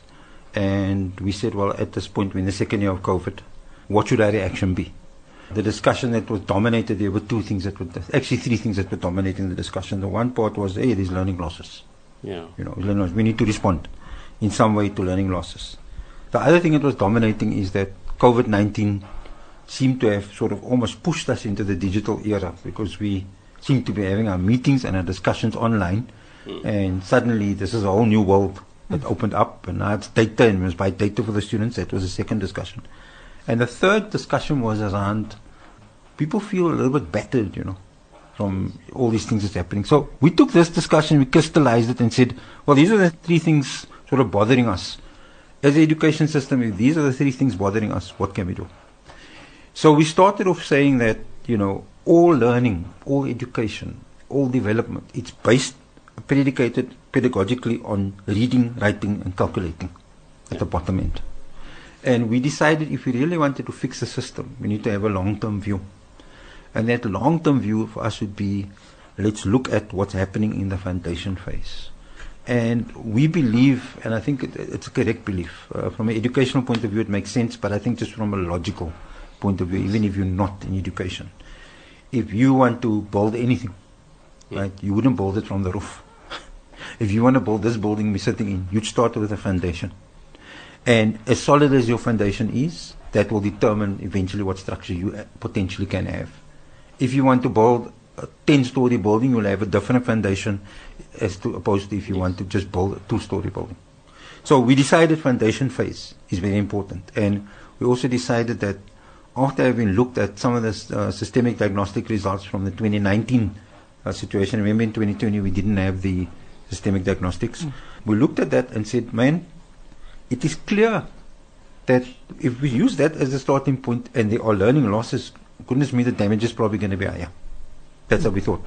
and 0.54 1.18
we 1.20 1.30
said, 1.30 1.54
well, 1.54 1.74
at 1.76 1.92
this 1.92 2.08
point, 2.08 2.32
we're 2.32 2.40
in 2.40 2.46
the 2.46 2.52
second 2.52 2.80
year 2.80 2.90
of 2.90 3.02
COVID, 3.02 3.40
what 3.88 4.08
should 4.08 4.20
our 4.20 4.30
reaction 4.30 4.72
be? 4.72 4.92
The 5.52 5.62
discussion 5.62 6.12
that 6.12 6.30
was 6.30 6.40
dominated, 6.40 6.98
there 6.98 7.10
were 7.10 7.20
two 7.20 7.42
things 7.42 7.64
that 7.64 7.78
were, 7.78 7.86
actually 8.14 8.38
three 8.38 8.56
things 8.56 8.76
that 8.76 8.90
were 8.90 8.96
dominating 8.96 9.50
the 9.50 9.54
discussion. 9.54 10.00
The 10.00 10.08
one 10.08 10.30
part 10.30 10.56
was, 10.56 10.76
hey, 10.76 10.94
there's 10.94 11.10
learning 11.12 11.36
losses. 11.38 11.82
Yeah. 12.22 12.46
You 12.56 12.64
know, 12.64 12.74
we 13.14 13.22
need 13.22 13.36
to 13.38 13.44
respond 13.44 13.88
in 14.40 14.50
some 14.50 14.74
way 14.74 14.88
to 14.88 15.02
learning 15.02 15.30
losses. 15.30 15.76
The 16.30 16.40
other 16.40 16.60
thing 16.60 16.72
that 16.72 16.82
was 16.82 16.94
dominating 16.94 17.52
is 17.52 17.72
that 17.72 17.90
COVID 18.18 18.46
19 18.46 19.04
seemed 19.66 20.00
to 20.00 20.08
have 20.08 20.32
sort 20.32 20.52
of 20.52 20.64
almost 20.64 21.02
pushed 21.02 21.28
us 21.28 21.44
into 21.44 21.64
the 21.64 21.74
digital 21.74 22.20
era 22.26 22.54
because 22.64 22.98
we 22.98 23.26
seemed 23.60 23.86
to 23.86 23.92
be 23.92 24.04
having 24.04 24.28
our 24.28 24.38
meetings 24.38 24.84
and 24.84 24.96
our 24.96 25.02
discussions 25.02 25.54
online, 25.54 26.10
hmm. 26.44 26.66
and 26.66 27.04
suddenly 27.04 27.52
this 27.52 27.74
is 27.74 27.84
a 27.84 27.90
whole 27.90 28.06
new 28.06 28.22
world 28.22 28.60
that 28.88 29.04
opened 29.04 29.34
up, 29.34 29.68
and 29.68 29.78
now 29.78 29.94
it's 29.94 30.08
data 30.08 30.46
and 30.46 30.58
we 30.58 30.64
must 30.64 30.76
buy 30.76 30.90
data 30.90 31.22
for 31.22 31.32
the 31.32 31.42
students. 31.42 31.76
That 31.76 31.92
was 31.92 32.02
the 32.02 32.08
second 32.08 32.40
discussion. 32.40 32.82
And 33.46 33.60
the 33.60 33.66
third 33.66 34.10
discussion 34.10 34.60
was 34.60 34.80
around 34.80 35.36
people 36.16 36.40
feel 36.40 36.66
a 36.66 36.74
little 36.74 36.92
bit 36.92 37.10
battered, 37.10 37.56
you 37.56 37.64
know, 37.64 37.76
from 38.34 38.78
all 38.92 39.08
these 39.10 39.26
things 39.26 39.42
that's 39.42 39.54
happening. 39.54 39.84
So 39.84 40.10
we 40.20 40.30
took 40.30 40.52
this 40.52 40.68
discussion, 40.68 41.18
we 41.18 41.24
crystallized 41.24 41.90
it 41.90 42.00
and 42.00 42.12
said, 42.12 42.36
well, 42.66 42.74
these 42.74 42.92
are 42.92 42.98
the 42.98 43.10
three 43.10 43.38
things 43.38 43.86
sort 44.08 44.20
of 44.20 44.30
bothering 44.30 44.68
us. 44.68 44.98
As 45.62 45.76
an 45.76 45.82
education 45.82 46.26
system, 46.26 46.62
if 46.62 46.76
these 46.76 46.96
are 46.96 47.02
the 47.02 47.12
three 47.12 47.30
things 47.30 47.54
bothering 47.54 47.92
us, 47.92 48.10
what 48.18 48.34
can 48.34 48.46
we 48.46 48.54
do? 48.54 48.66
So 49.74 49.92
we 49.92 50.04
started 50.04 50.46
off 50.46 50.64
saying 50.64 50.98
that, 50.98 51.18
you 51.46 51.58
know, 51.58 51.84
all 52.04 52.30
learning, 52.30 52.92
all 53.04 53.26
education, 53.26 54.00
all 54.28 54.48
development, 54.48 55.10
it's 55.14 55.30
based, 55.30 55.74
predicated 56.26 56.94
pedagogically 57.12 57.84
on 57.84 58.14
reading, 58.26 58.74
writing, 58.76 59.20
and 59.24 59.36
calculating 59.36 59.90
at 60.50 60.58
the 60.58 60.64
bottom 60.64 60.98
end. 60.98 61.20
And 62.02 62.30
we 62.30 62.40
decided 62.40 62.90
if 62.90 63.04
we 63.04 63.12
really 63.12 63.36
wanted 63.36 63.66
to 63.66 63.72
fix 63.72 64.00
the 64.00 64.06
system, 64.06 64.56
we 64.60 64.68
need 64.68 64.84
to 64.84 64.90
have 64.90 65.04
a 65.04 65.08
long-term 65.08 65.60
view. 65.60 65.80
And 66.74 66.88
that 66.88 67.04
long-term 67.04 67.60
view 67.60 67.86
for 67.88 68.04
us 68.04 68.20
would 68.20 68.34
be, 68.34 68.70
let's 69.18 69.44
look 69.44 69.70
at 69.70 69.92
what's 69.92 70.14
happening 70.14 70.58
in 70.58 70.70
the 70.70 70.78
foundation 70.78 71.36
phase. 71.36 71.90
And 72.50 72.90
we 72.96 73.28
believe, 73.28 73.96
and 74.02 74.12
I 74.12 74.18
think 74.18 74.42
it, 74.42 74.56
it's 74.56 74.88
a 74.88 74.90
correct 74.90 75.24
belief, 75.24 75.68
uh, 75.72 75.88
from 75.88 76.08
an 76.08 76.16
educational 76.16 76.64
point 76.64 76.82
of 76.82 76.90
view 76.90 77.00
it 77.00 77.08
makes 77.08 77.30
sense, 77.30 77.56
but 77.56 77.70
I 77.70 77.78
think 77.78 78.00
just 78.00 78.10
from 78.10 78.34
a 78.34 78.36
logical 78.36 78.92
point 79.38 79.60
of 79.60 79.68
view, 79.68 79.78
even 79.78 80.02
if 80.02 80.16
you're 80.16 80.26
not 80.26 80.64
in 80.64 80.76
education, 80.76 81.30
if 82.10 82.32
you 82.34 82.52
want 82.54 82.82
to 82.82 83.02
build 83.02 83.36
anything, 83.36 83.72
right, 84.50 84.72
you 84.82 84.94
wouldn't 84.94 85.14
build 85.14 85.38
it 85.38 85.46
from 85.46 85.62
the 85.62 85.70
roof. 85.70 86.02
if 86.98 87.12
you 87.12 87.22
want 87.22 87.34
to 87.34 87.40
build 87.40 87.62
this 87.62 87.76
building 87.76 88.10
we're 88.10 88.18
sitting 88.18 88.50
in, 88.50 88.66
you'd 88.72 88.84
start 88.84 89.14
with 89.14 89.30
a 89.30 89.36
foundation. 89.36 89.92
And 90.84 91.20
as 91.28 91.40
solid 91.40 91.72
as 91.72 91.88
your 91.88 91.98
foundation 91.98 92.50
is, 92.52 92.94
that 93.12 93.30
will 93.30 93.40
determine 93.40 94.00
eventually 94.02 94.42
what 94.42 94.58
structure 94.58 94.92
you 94.92 95.14
uh, 95.14 95.22
potentially 95.38 95.86
can 95.86 96.06
have. 96.06 96.32
If 96.98 97.14
you 97.14 97.24
want 97.24 97.44
to 97.44 97.48
build 97.48 97.92
a 98.18 98.28
10 98.46 98.64
story 98.64 98.96
building, 98.96 99.30
you'll 99.30 99.44
have 99.44 99.62
a 99.62 99.66
different 99.66 100.04
foundation 100.04 100.60
as 101.20 101.36
to 101.38 101.56
opposed 101.56 101.90
to 101.90 101.96
if 101.96 102.08
you 102.08 102.16
want 102.16 102.38
to 102.38 102.44
just 102.44 102.70
build 102.70 102.96
a 102.96 103.00
two 103.08 103.18
story 103.18 103.50
building. 103.50 103.76
So 104.44 104.60
we 104.60 104.74
decided 104.74 105.18
foundation 105.18 105.68
phase 105.70 106.14
is 106.30 106.38
very 106.38 106.56
important. 106.56 107.10
And 107.16 107.48
we 107.78 107.86
also 107.86 108.08
decided 108.08 108.60
that 108.60 108.76
after 109.36 109.64
having 109.64 109.90
looked 109.90 110.18
at 110.18 110.38
some 110.38 110.54
of 110.54 110.62
the 110.62 110.96
uh, 110.96 111.10
systemic 111.10 111.58
diagnostic 111.58 112.08
results 112.08 112.44
from 112.44 112.64
the 112.64 112.70
2019 112.70 113.54
uh, 114.04 114.12
situation, 114.12 114.60
remember 114.60 114.82
in 114.82 114.92
2020 114.92 115.40
we 115.40 115.50
didn't 115.50 115.76
have 115.76 116.02
the 116.02 116.26
systemic 116.68 117.04
diagnostics. 117.04 117.66
We 118.04 118.16
looked 118.16 118.38
at 118.38 118.50
that 118.50 118.70
and 118.70 118.86
said, 118.86 119.12
man, 119.12 119.46
it 120.30 120.44
is 120.44 120.54
clear 120.54 121.06
that 121.86 122.04
if 122.40 122.60
we 122.60 122.70
use 122.70 122.96
that 122.96 123.12
as 123.16 123.34
a 123.34 123.38
starting 123.38 123.76
point 123.76 124.08
and 124.14 124.30
there 124.30 124.42
are 124.42 124.54
learning 124.54 124.90
losses, 124.90 125.32
goodness 125.66 125.92
me, 125.92 126.02
the 126.02 126.12
damage 126.12 126.44
is 126.44 126.52
probably 126.52 126.78
going 126.78 126.92
to 126.92 126.96
be 126.96 127.06
higher. 127.06 127.28
That's 128.10 128.24
what 128.24 128.34
we 128.34 128.40
thought. 128.40 128.64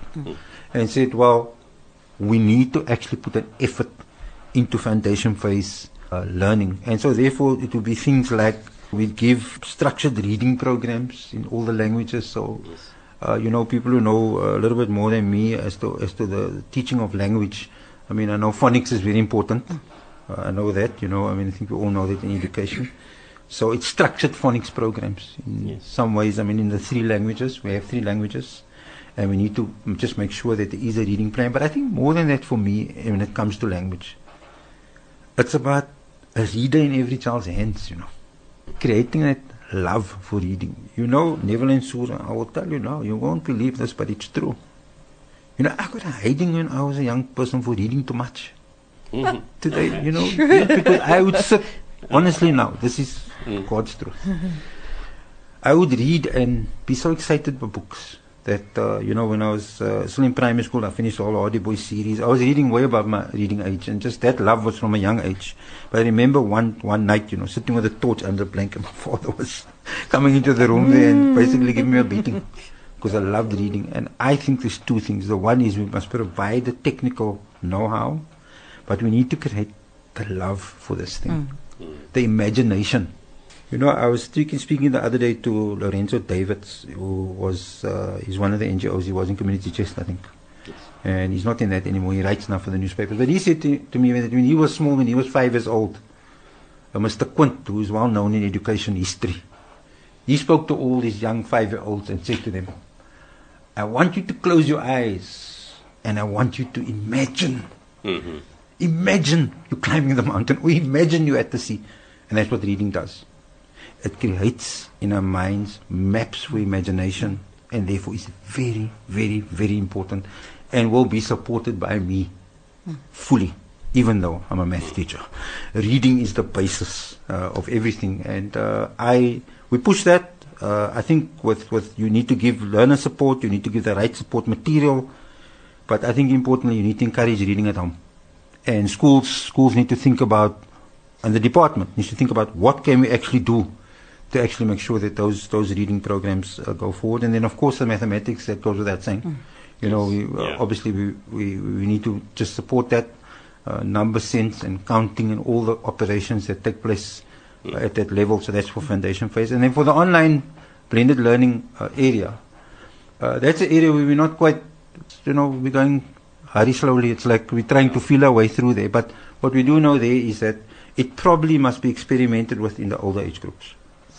And 0.73 0.89
said, 0.89 1.13
well, 1.13 1.56
we 2.17 2.39
need 2.39 2.71
to 2.73 2.86
actually 2.88 3.17
put 3.19 3.36
an 3.36 3.53
effort 3.60 3.89
into 4.53 4.77
foundation 4.77 5.36
phase 5.36 5.89
uh, 6.12 6.23
learning. 6.29 6.79
And 6.86 6.99
so 6.99 7.12
therefore 7.13 7.62
it 7.62 7.73
will 7.73 7.82
be 7.82 7.93
things 7.95 8.32
like 8.32 8.58
we 8.93 9.08
give 9.08 9.60
structured 9.63 10.17
reading 10.23 10.58
programs 10.58 11.34
in 11.34 11.45
all 11.47 11.65
the 11.65 11.73
languages. 11.73 12.25
So, 12.25 12.62
uh, 13.21 13.36
you 13.36 13.49
know, 13.49 13.65
people 13.65 13.91
who 13.91 13.99
know 13.99 14.38
a 14.39 14.60
little 14.60 14.77
bit 14.77 14.89
more 14.89 15.10
than 15.12 15.29
me 15.29 15.56
as 15.56 15.75
to, 15.77 15.99
as 15.99 16.13
to 16.13 16.25
the 16.25 16.63
teaching 16.71 17.01
of 17.01 17.13
language. 17.13 17.69
I 18.10 18.13
mean, 18.13 18.29
I 18.29 18.38
know 18.38 18.51
phonics 18.51 18.91
is 18.93 19.01
very 19.01 19.19
important. 19.19 19.69
Uh, 20.29 20.36
I 20.38 20.51
know 20.51 20.71
that, 20.71 21.01
you 21.01 21.10
know, 21.10 21.27
I 21.27 21.34
mean, 21.34 21.49
I 21.49 21.51
think 21.51 21.69
we 21.69 21.75
all 21.75 21.89
know 21.89 22.08
that 22.08 22.23
in 22.23 22.38
education. 22.38 22.89
So 23.49 23.71
it's 23.71 23.88
structured 23.88 24.32
phonics 24.32 24.73
programs 24.73 25.36
in 25.45 25.67
Yes. 25.67 25.84
some 25.86 26.15
ways. 26.15 26.39
I 26.39 26.43
mean, 26.43 26.60
in 26.60 26.69
the 26.69 26.79
three 26.79 27.03
languages, 27.03 27.62
we 27.63 27.73
have 27.73 27.84
three 27.86 28.01
languages, 28.01 28.63
and 29.15 29.30
we 29.30 29.38
need 29.38 29.56
to 29.56 29.73
just 29.97 30.17
make 30.17 30.32
sure 30.32 30.56
that 30.56 30.71
there 30.71 30.80
is 30.80 30.97
a 30.97 31.02
reading 31.06 31.32
plan. 31.32 31.52
But 31.52 31.62
I 31.63 31.67
think 31.67 31.91
more 31.91 32.13
than 32.13 32.28
that 32.30 32.43
for 32.43 32.58
me, 32.58 32.93
eh, 32.97 33.12
when 33.12 33.21
it 33.21 33.34
comes 33.34 33.58
to 33.58 33.67
language, 33.67 34.17
it's 35.38 35.54
about 35.54 35.88
a 36.36 36.43
reader 36.45 36.80
in 36.80 36.99
every 36.99 37.17
child's 37.17 37.45
hands, 37.47 37.89
you 37.91 37.97
know, 37.97 38.08
creating 38.80 39.21
that 39.21 39.39
love 39.71 40.17
for 40.21 40.39
reading. 40.39 40.89
You 40.95 41.08
know, 41.08 41.36
Neville 41.43 41.69
and 41.71 41.84
Sura, 41.84 42.23
I 42.28 42.32
will 42.32 42.45
tell 42.45 42.67
you 42.67 42.80
now, 42.80 43.02
you 43.02 43.15
won't 43.15 43.43
believe 43.43 43.78
this, 43.78 43.93
but 43.93 44.10
it's 44.10 44.28
true. 44.28 44.56
You 45.58 45.65
know, 45.65 45.76
I 45.78 45.88
got 45.88 46.04
a 46.06 46.10
hiding 46.10 46.54
when 46.54 46.69
I 46.69 46.82
was 46.82 46.97
a 46.97 47.04
young 47.04 47.23
person 47.26 47.62
for 47.62 47.71
reading 47.76 48.04
too 48.04 48.13
much 48.15 48.52
Mhm. 49.12 49.43
today, 49.62 50.02
you 50.04 50.12
know, 50.12 50.28
because 50.67 50.99
I 51.02 51.21
would 51.21 51.38
sit, 51.38 51.62
honestly 52.10 52.52
now, 52.52 52.71
this 52.82 52.97
is 52.99 53.19
Mm. 53.45 53.67
God's 53.67 53.93
truth. 53.95 54.15
I 55.62 55.73
would 55.73 55.91
read 55.91 56.28
and 56.28 56.67
be 56.86 56.95
so 56.95 57.12
excited 57.12 57.60
by 57.60 57.67
books 57.67 58.15
that, 58.43 58.77
uh, 58.77 58.99
you 58.99 59.13
know, 59.13 59.27
when 59.27 59.41
I 59.41 59.51
was 59.51 59.79
uh, 59.82 60.08
still 60.08 60.25
in 60.25 60.34
primary 60.34 60.63
school, 60.63 60.84
I 60.86 60.89
finished 60.89 61.19
all 61.19 61.34
Hardy 61.34 61.60
Boy 61.60 61.75
series. 61.75 62.19
I 62.19 62.27
was 62.27 62.41
reading 62.41 62.69
way 62.69 62.84
above 62.84 63.08
my 63.08 63.27
reading 63.29 63.62
age, 63.62 63.88
and 63.88 64.01
just 64.01 64.19
that 64.21 64.39
love 64.39 64.65
was 64.65 64.77
from 64.77 64.95
a 64.95 64.97
young 64.97 65.21
age. 65.21 65.56
But 65.89 66.01
I 66.01 66.03
remember 66.03 66.41
one, 66.41 66.77
one 66.82 67.06
night, 67.06 67.32
you 67.32 67.38
know, 67.38 67.45
sitting 67.45 67.75
with 67.75 67.86
a 67.86 67.89
torch 67.89 68.24
under 68.24 68.43
a 68.43 68.45
blanket, 68.45 68.82
my 68.84 68.89
father 68.89 69.32
was 69.32 69.65
coming 70.09 70.36
into 70.36 70.53
the 70.53 70.68
room 70.68 70.91
there 70.91 71.09
and 71.11 71.36
basically 71.36 71.74
giving 71.74 71.91
me 71.91 71.99
a 71.99 72.03
beating 72.03 72.45
because 72.95 73.15
I 73.15 73.20
loved 73.20 73.53
reading. 73.53 73.89
And 73.93 74.09
I 74.20 74.36
think 74.36 74.61
there's 74.61 74.78
two 74.78 74.99
things. 74.99 75.28
The 75.28 75.38
one 75.38 75.61
is 75.61 75.78
we 75.78 75.86
must 75.86 76.09
provide 76.09 76.65
the 76.65 76.74
technical 76.74 77.41
know-how, 77.61 78.22
but 78.86 79.01
we 79.01 79.09
need 79.09 79.30
to 79.32 79.38
create 79.38 79.72
the 80.15 80.26
love 80.26 80.61
for 80.61 80.95
this 80.95 81.18
thing, 81.18 81.49
the 82.13 82.24
imagination. 82.24 83.13
You 83.74 83.80
know, 83.80 83.89
I 83.89 84.05
was 84.05 84.26
speaking, 84.26 84.59
speaking 84.59 84.91
the 84.91 85.03
other 85.03 85.17
day 85.17 85.34
to 85.34 85.74
Lorenzo 85.74 86.19
Davids, 86.19 86.86
who 86.93 87.24
was 87.24 87.84
uh, 87.84 88.21
he's 88.24 88.38
one 88.38 88.53
of 88.53 88.59
the 88.59 88.67
NGOs. 88.69 89.01
He 89.01 89.11
was 89.11 89.30
in 89.30 89.36
Community 89.36 89.71
Chest, 89.71 89.97
I 89.97 90.03
think, 90.03 90.19
yes. 90.67 90.76
and 91.03 91.34
he's 91.34 91.43
not 91.43 91.59
in 91.59 91.71
that 91.71 91.88
anymore. 91.88 92.13
He 92.13 92.21
writes 92.21 92.47
now 92.47 92.59
for 92.59 92.69
the 92.69 92.78
newspapers. 92.78 93.17
But 93.17 93.30
he 93.30 93.39
said 93.39 93.63
to, 93.63 93.80
to 93.80 93.97
me 93.97 94.11
that 94.11 94.32
when 94.32 94.43
he 94.43 94.53
was 94.53 94.76
small, 94.76 94.95
when 94.95 95.07
he 95.07 95.15
was 95.15 95.28
five 95.28 95.53
years 95.53 95.67
old, 95.67 95.97
uh, 96.93 96.99
Mr. 96.99 97.26
Quint, 97.34 97.67
who 97.67 97.82
is 97.82 97.91
well 97.91 98.07
known 98.07 98.36
in 98.36 98.45
education 98.45 98.95
history. 98.95 99.41
He 100.28 100.38
spoke 100.38 100.67
to 100.67 100.78
all 100.78 101.01
these 101.01 101.19
young 101.19 101.43
five-year-olds 101.43 102.11
and 102.11 102.24
said 102.24 102.43
to 102.43 102.51
them, 102.51 102.67
I 103.76 103.86
want 103.86 104.15
you 104.15 104.21
to 104.21 104.36
close 104.36 104.69
your 104.69 104.82
eyes 104.82 105.74
and 106.03 106.19
I 106.19 106.24
want 106.26 106.59
you 106.59 106.65
to 106.65 106.80
imagine. 106.80 107.63
Mhm. 108.05 108.39
Imagine 108.82 109.51
you 109.71 109.78
climbing 109.78 110.13
the 110.13 110.21
mountain 110.21 110.59
or 110.61 110.69
imagine 110.69 111.26
you 111.26 111.38
at 111.38 111.49
the 111.49 111.57
sea. 111.57 111.82
And 112.30 112.38
that's 112.38 112.51
what 112.51 112.61
reading 112.61 112.91
does. 112.91 113.26
It 114.04 114.20
creates 114.20 114.89
in 114.99 115.14
our 115.14 115.22
minds 115.22 115.80
maps 115.89 116.43
for 116.43 116.60
imagination 116.60 117.39
and 117.72 117.88
therefore 117.88 118.14
is 118.14 118.28
very, 118.45 118.91
very, 119.08 119.39
very 119.39 119.78
important 119.78 120.26
and 120.72 120.91
will 120.91 121.06
be 121.06 121.22
supported 121.22 121.80
by 121.80 121.99
me 121.99 122.30
fully, 123.12 123.54
even 123.93 124.20
though 124.20 124.43
I'm 124.49 124.60
a 124.60 124.66
math 124.66 124.93
teacher. 124.93 125.20
Reading 125.74 126.20
is 126.20 126.34
the 126.34 126.43
basis 126.43 127.18
uh, 127.30 127.51
of 127.56 127.70
everything, 127.70 128.22
and 128.26 128.56
uh, 128.58 128.89
I 128.99 129.41
we 129.70 129.78
push 129.78 130.04
that. 130.04 130.32
Uh, 130.60 130.91
I 130.93 131.01
think 131.01 131.32
with 131.43 131.72
with 131.72 131.97
you 131.97 132.10
need 132.10 132.28
to 132.30 132.36
give 132.36 132.62
learner 132.62 132.97
support, 132.97 133.43
you 133.43 133.49
need 133.49 133.64
to 133.64 133.70
give 133.70 133.84
the 133.86 133.95
right 133.95 134.14
support 134.16 134.47
material, 134.47 135.10
but 135.88 136.04
I 136.04 136.12
think 136.12 136.32
importantly 136.32 136.78
you 136.78 136.84
need 136.84 136.99
to 136.99 137.06
encourage 137.06 137.39
reading 137.39 137.68
at 137.68 137.76
home, 137.76 137.97
and 138.66 138.89
schools 138.89 139.30
schools 139.30 139.76
need 139.76 139.89
to 139.89 139.95
think 139.95 140.22
about, 140.22 140.62
and 141.24 141.34
the 141.34 141.39
department 141.39 141.95
needs 141.95 142.10
to 142.10 142.16
think 142.16 142.32
about 142.32 142.56
what 142.56 142.84
can 142.84 142.99
we 143.01 143.10
actually 143.10 143.39
do 143.39 143.72
to 144.34 144.41
actually 144.43 144.65
make 144.67 144.79
sure 144.79 144.99
that 144.99 145.15
those 145.15 145.47
those 145.47 145.73
reading 145.73 145.99
programs 146.01 146.59
uh, 146.59 146.73
go 146.73 146.91
forward, 146.91 147.23
and 147.23 147.34
then 147.34 147.45
of 147.45 147.55
course 147.57 147.79
the 147.79 147.86
mathematics 147.86 148.45
that 148.47 148.61
goes 148.61 148.77
without 148.77 149.01
saying. 149.03 149.23
You 149.81 149.89
know, 149.89 150.05
we, 150.05 150.23
uh, 150.23 150.29
Yeah. 150.49 150.57
obviously 150.63 150.91
we, 150.91 151.05
we 151.31 151.45
we 151.57 151.86
need 151.86 152.03
to 152.03 152.21
just 152.36 152.55
support 152.55 152.89
that 152.89 153.07
uh, 153.67 153.81
number 153.84 154.19
sense 154.19 154.63
and 154.63 154.79
counting 154.86 155.31
and 155.31 155.41
all 155.45 155.63
the 155.65 155.75
operations 155.84 156.47
that 156.47 156.63
take 156.63 156.81
place 156.81 157.21
uh, 157.65 157.75
at 157.77 157.93
that 157.95 158.11
level. 158.11 158.39
So 158.41 158.51
that's 158.51 158.69
for 158.69 158.81
foundation 158.81 159.29
phase, 159.29 159.51
and 159.51 159.61
then 159.63 159.73
for 159.73 159.84
the 159.84 159.93
online 159.93 160.41
blended 160.89 161.19
learning 161.19 161.67
uh, 161.79 161.89
area, 161.97 162.38
uh, 163.19 163.39
that's 163.39 163.61
an 163.61 163.71
area 163.71 163.91
where 163.91 164.05
we're 164.05 164.15
not 164.15 164.38
quite, 164.38 164.61
you 165.25 165.34
know, 165.34 165.47
we're 165.47 165.71
going 165.71 166.03
very 166.53 166.71
slowly. 166.73 167.11
It's 167.11 167.25
like 167.25 167.51
we're 167.51 167.67
trying 167.67 167.91
to 167.91 167.99
feel 167.99 168.23
our 168.25 168.31
way 168.31 168.47
through 168.47 168.75
there. 168.75 168.89
But 168.89 169.11
what 169.41 169.53
we 169.53 169.63
do 169.63 169.79
know 169.79 169.97
there 169.97 170.11
is 170.31 170.39
that 170.39 170.57
it 170.95 171.15
probably 171.15 171.57
must 171.57 171.81
be 171.81 171.89
experimented 171.89 172.59
with 172.59 172.79
in 172.79 172.89
the 172.89 172.97
older 172.99 173.21
age 173.21 173.41
groups. 173.41 173.73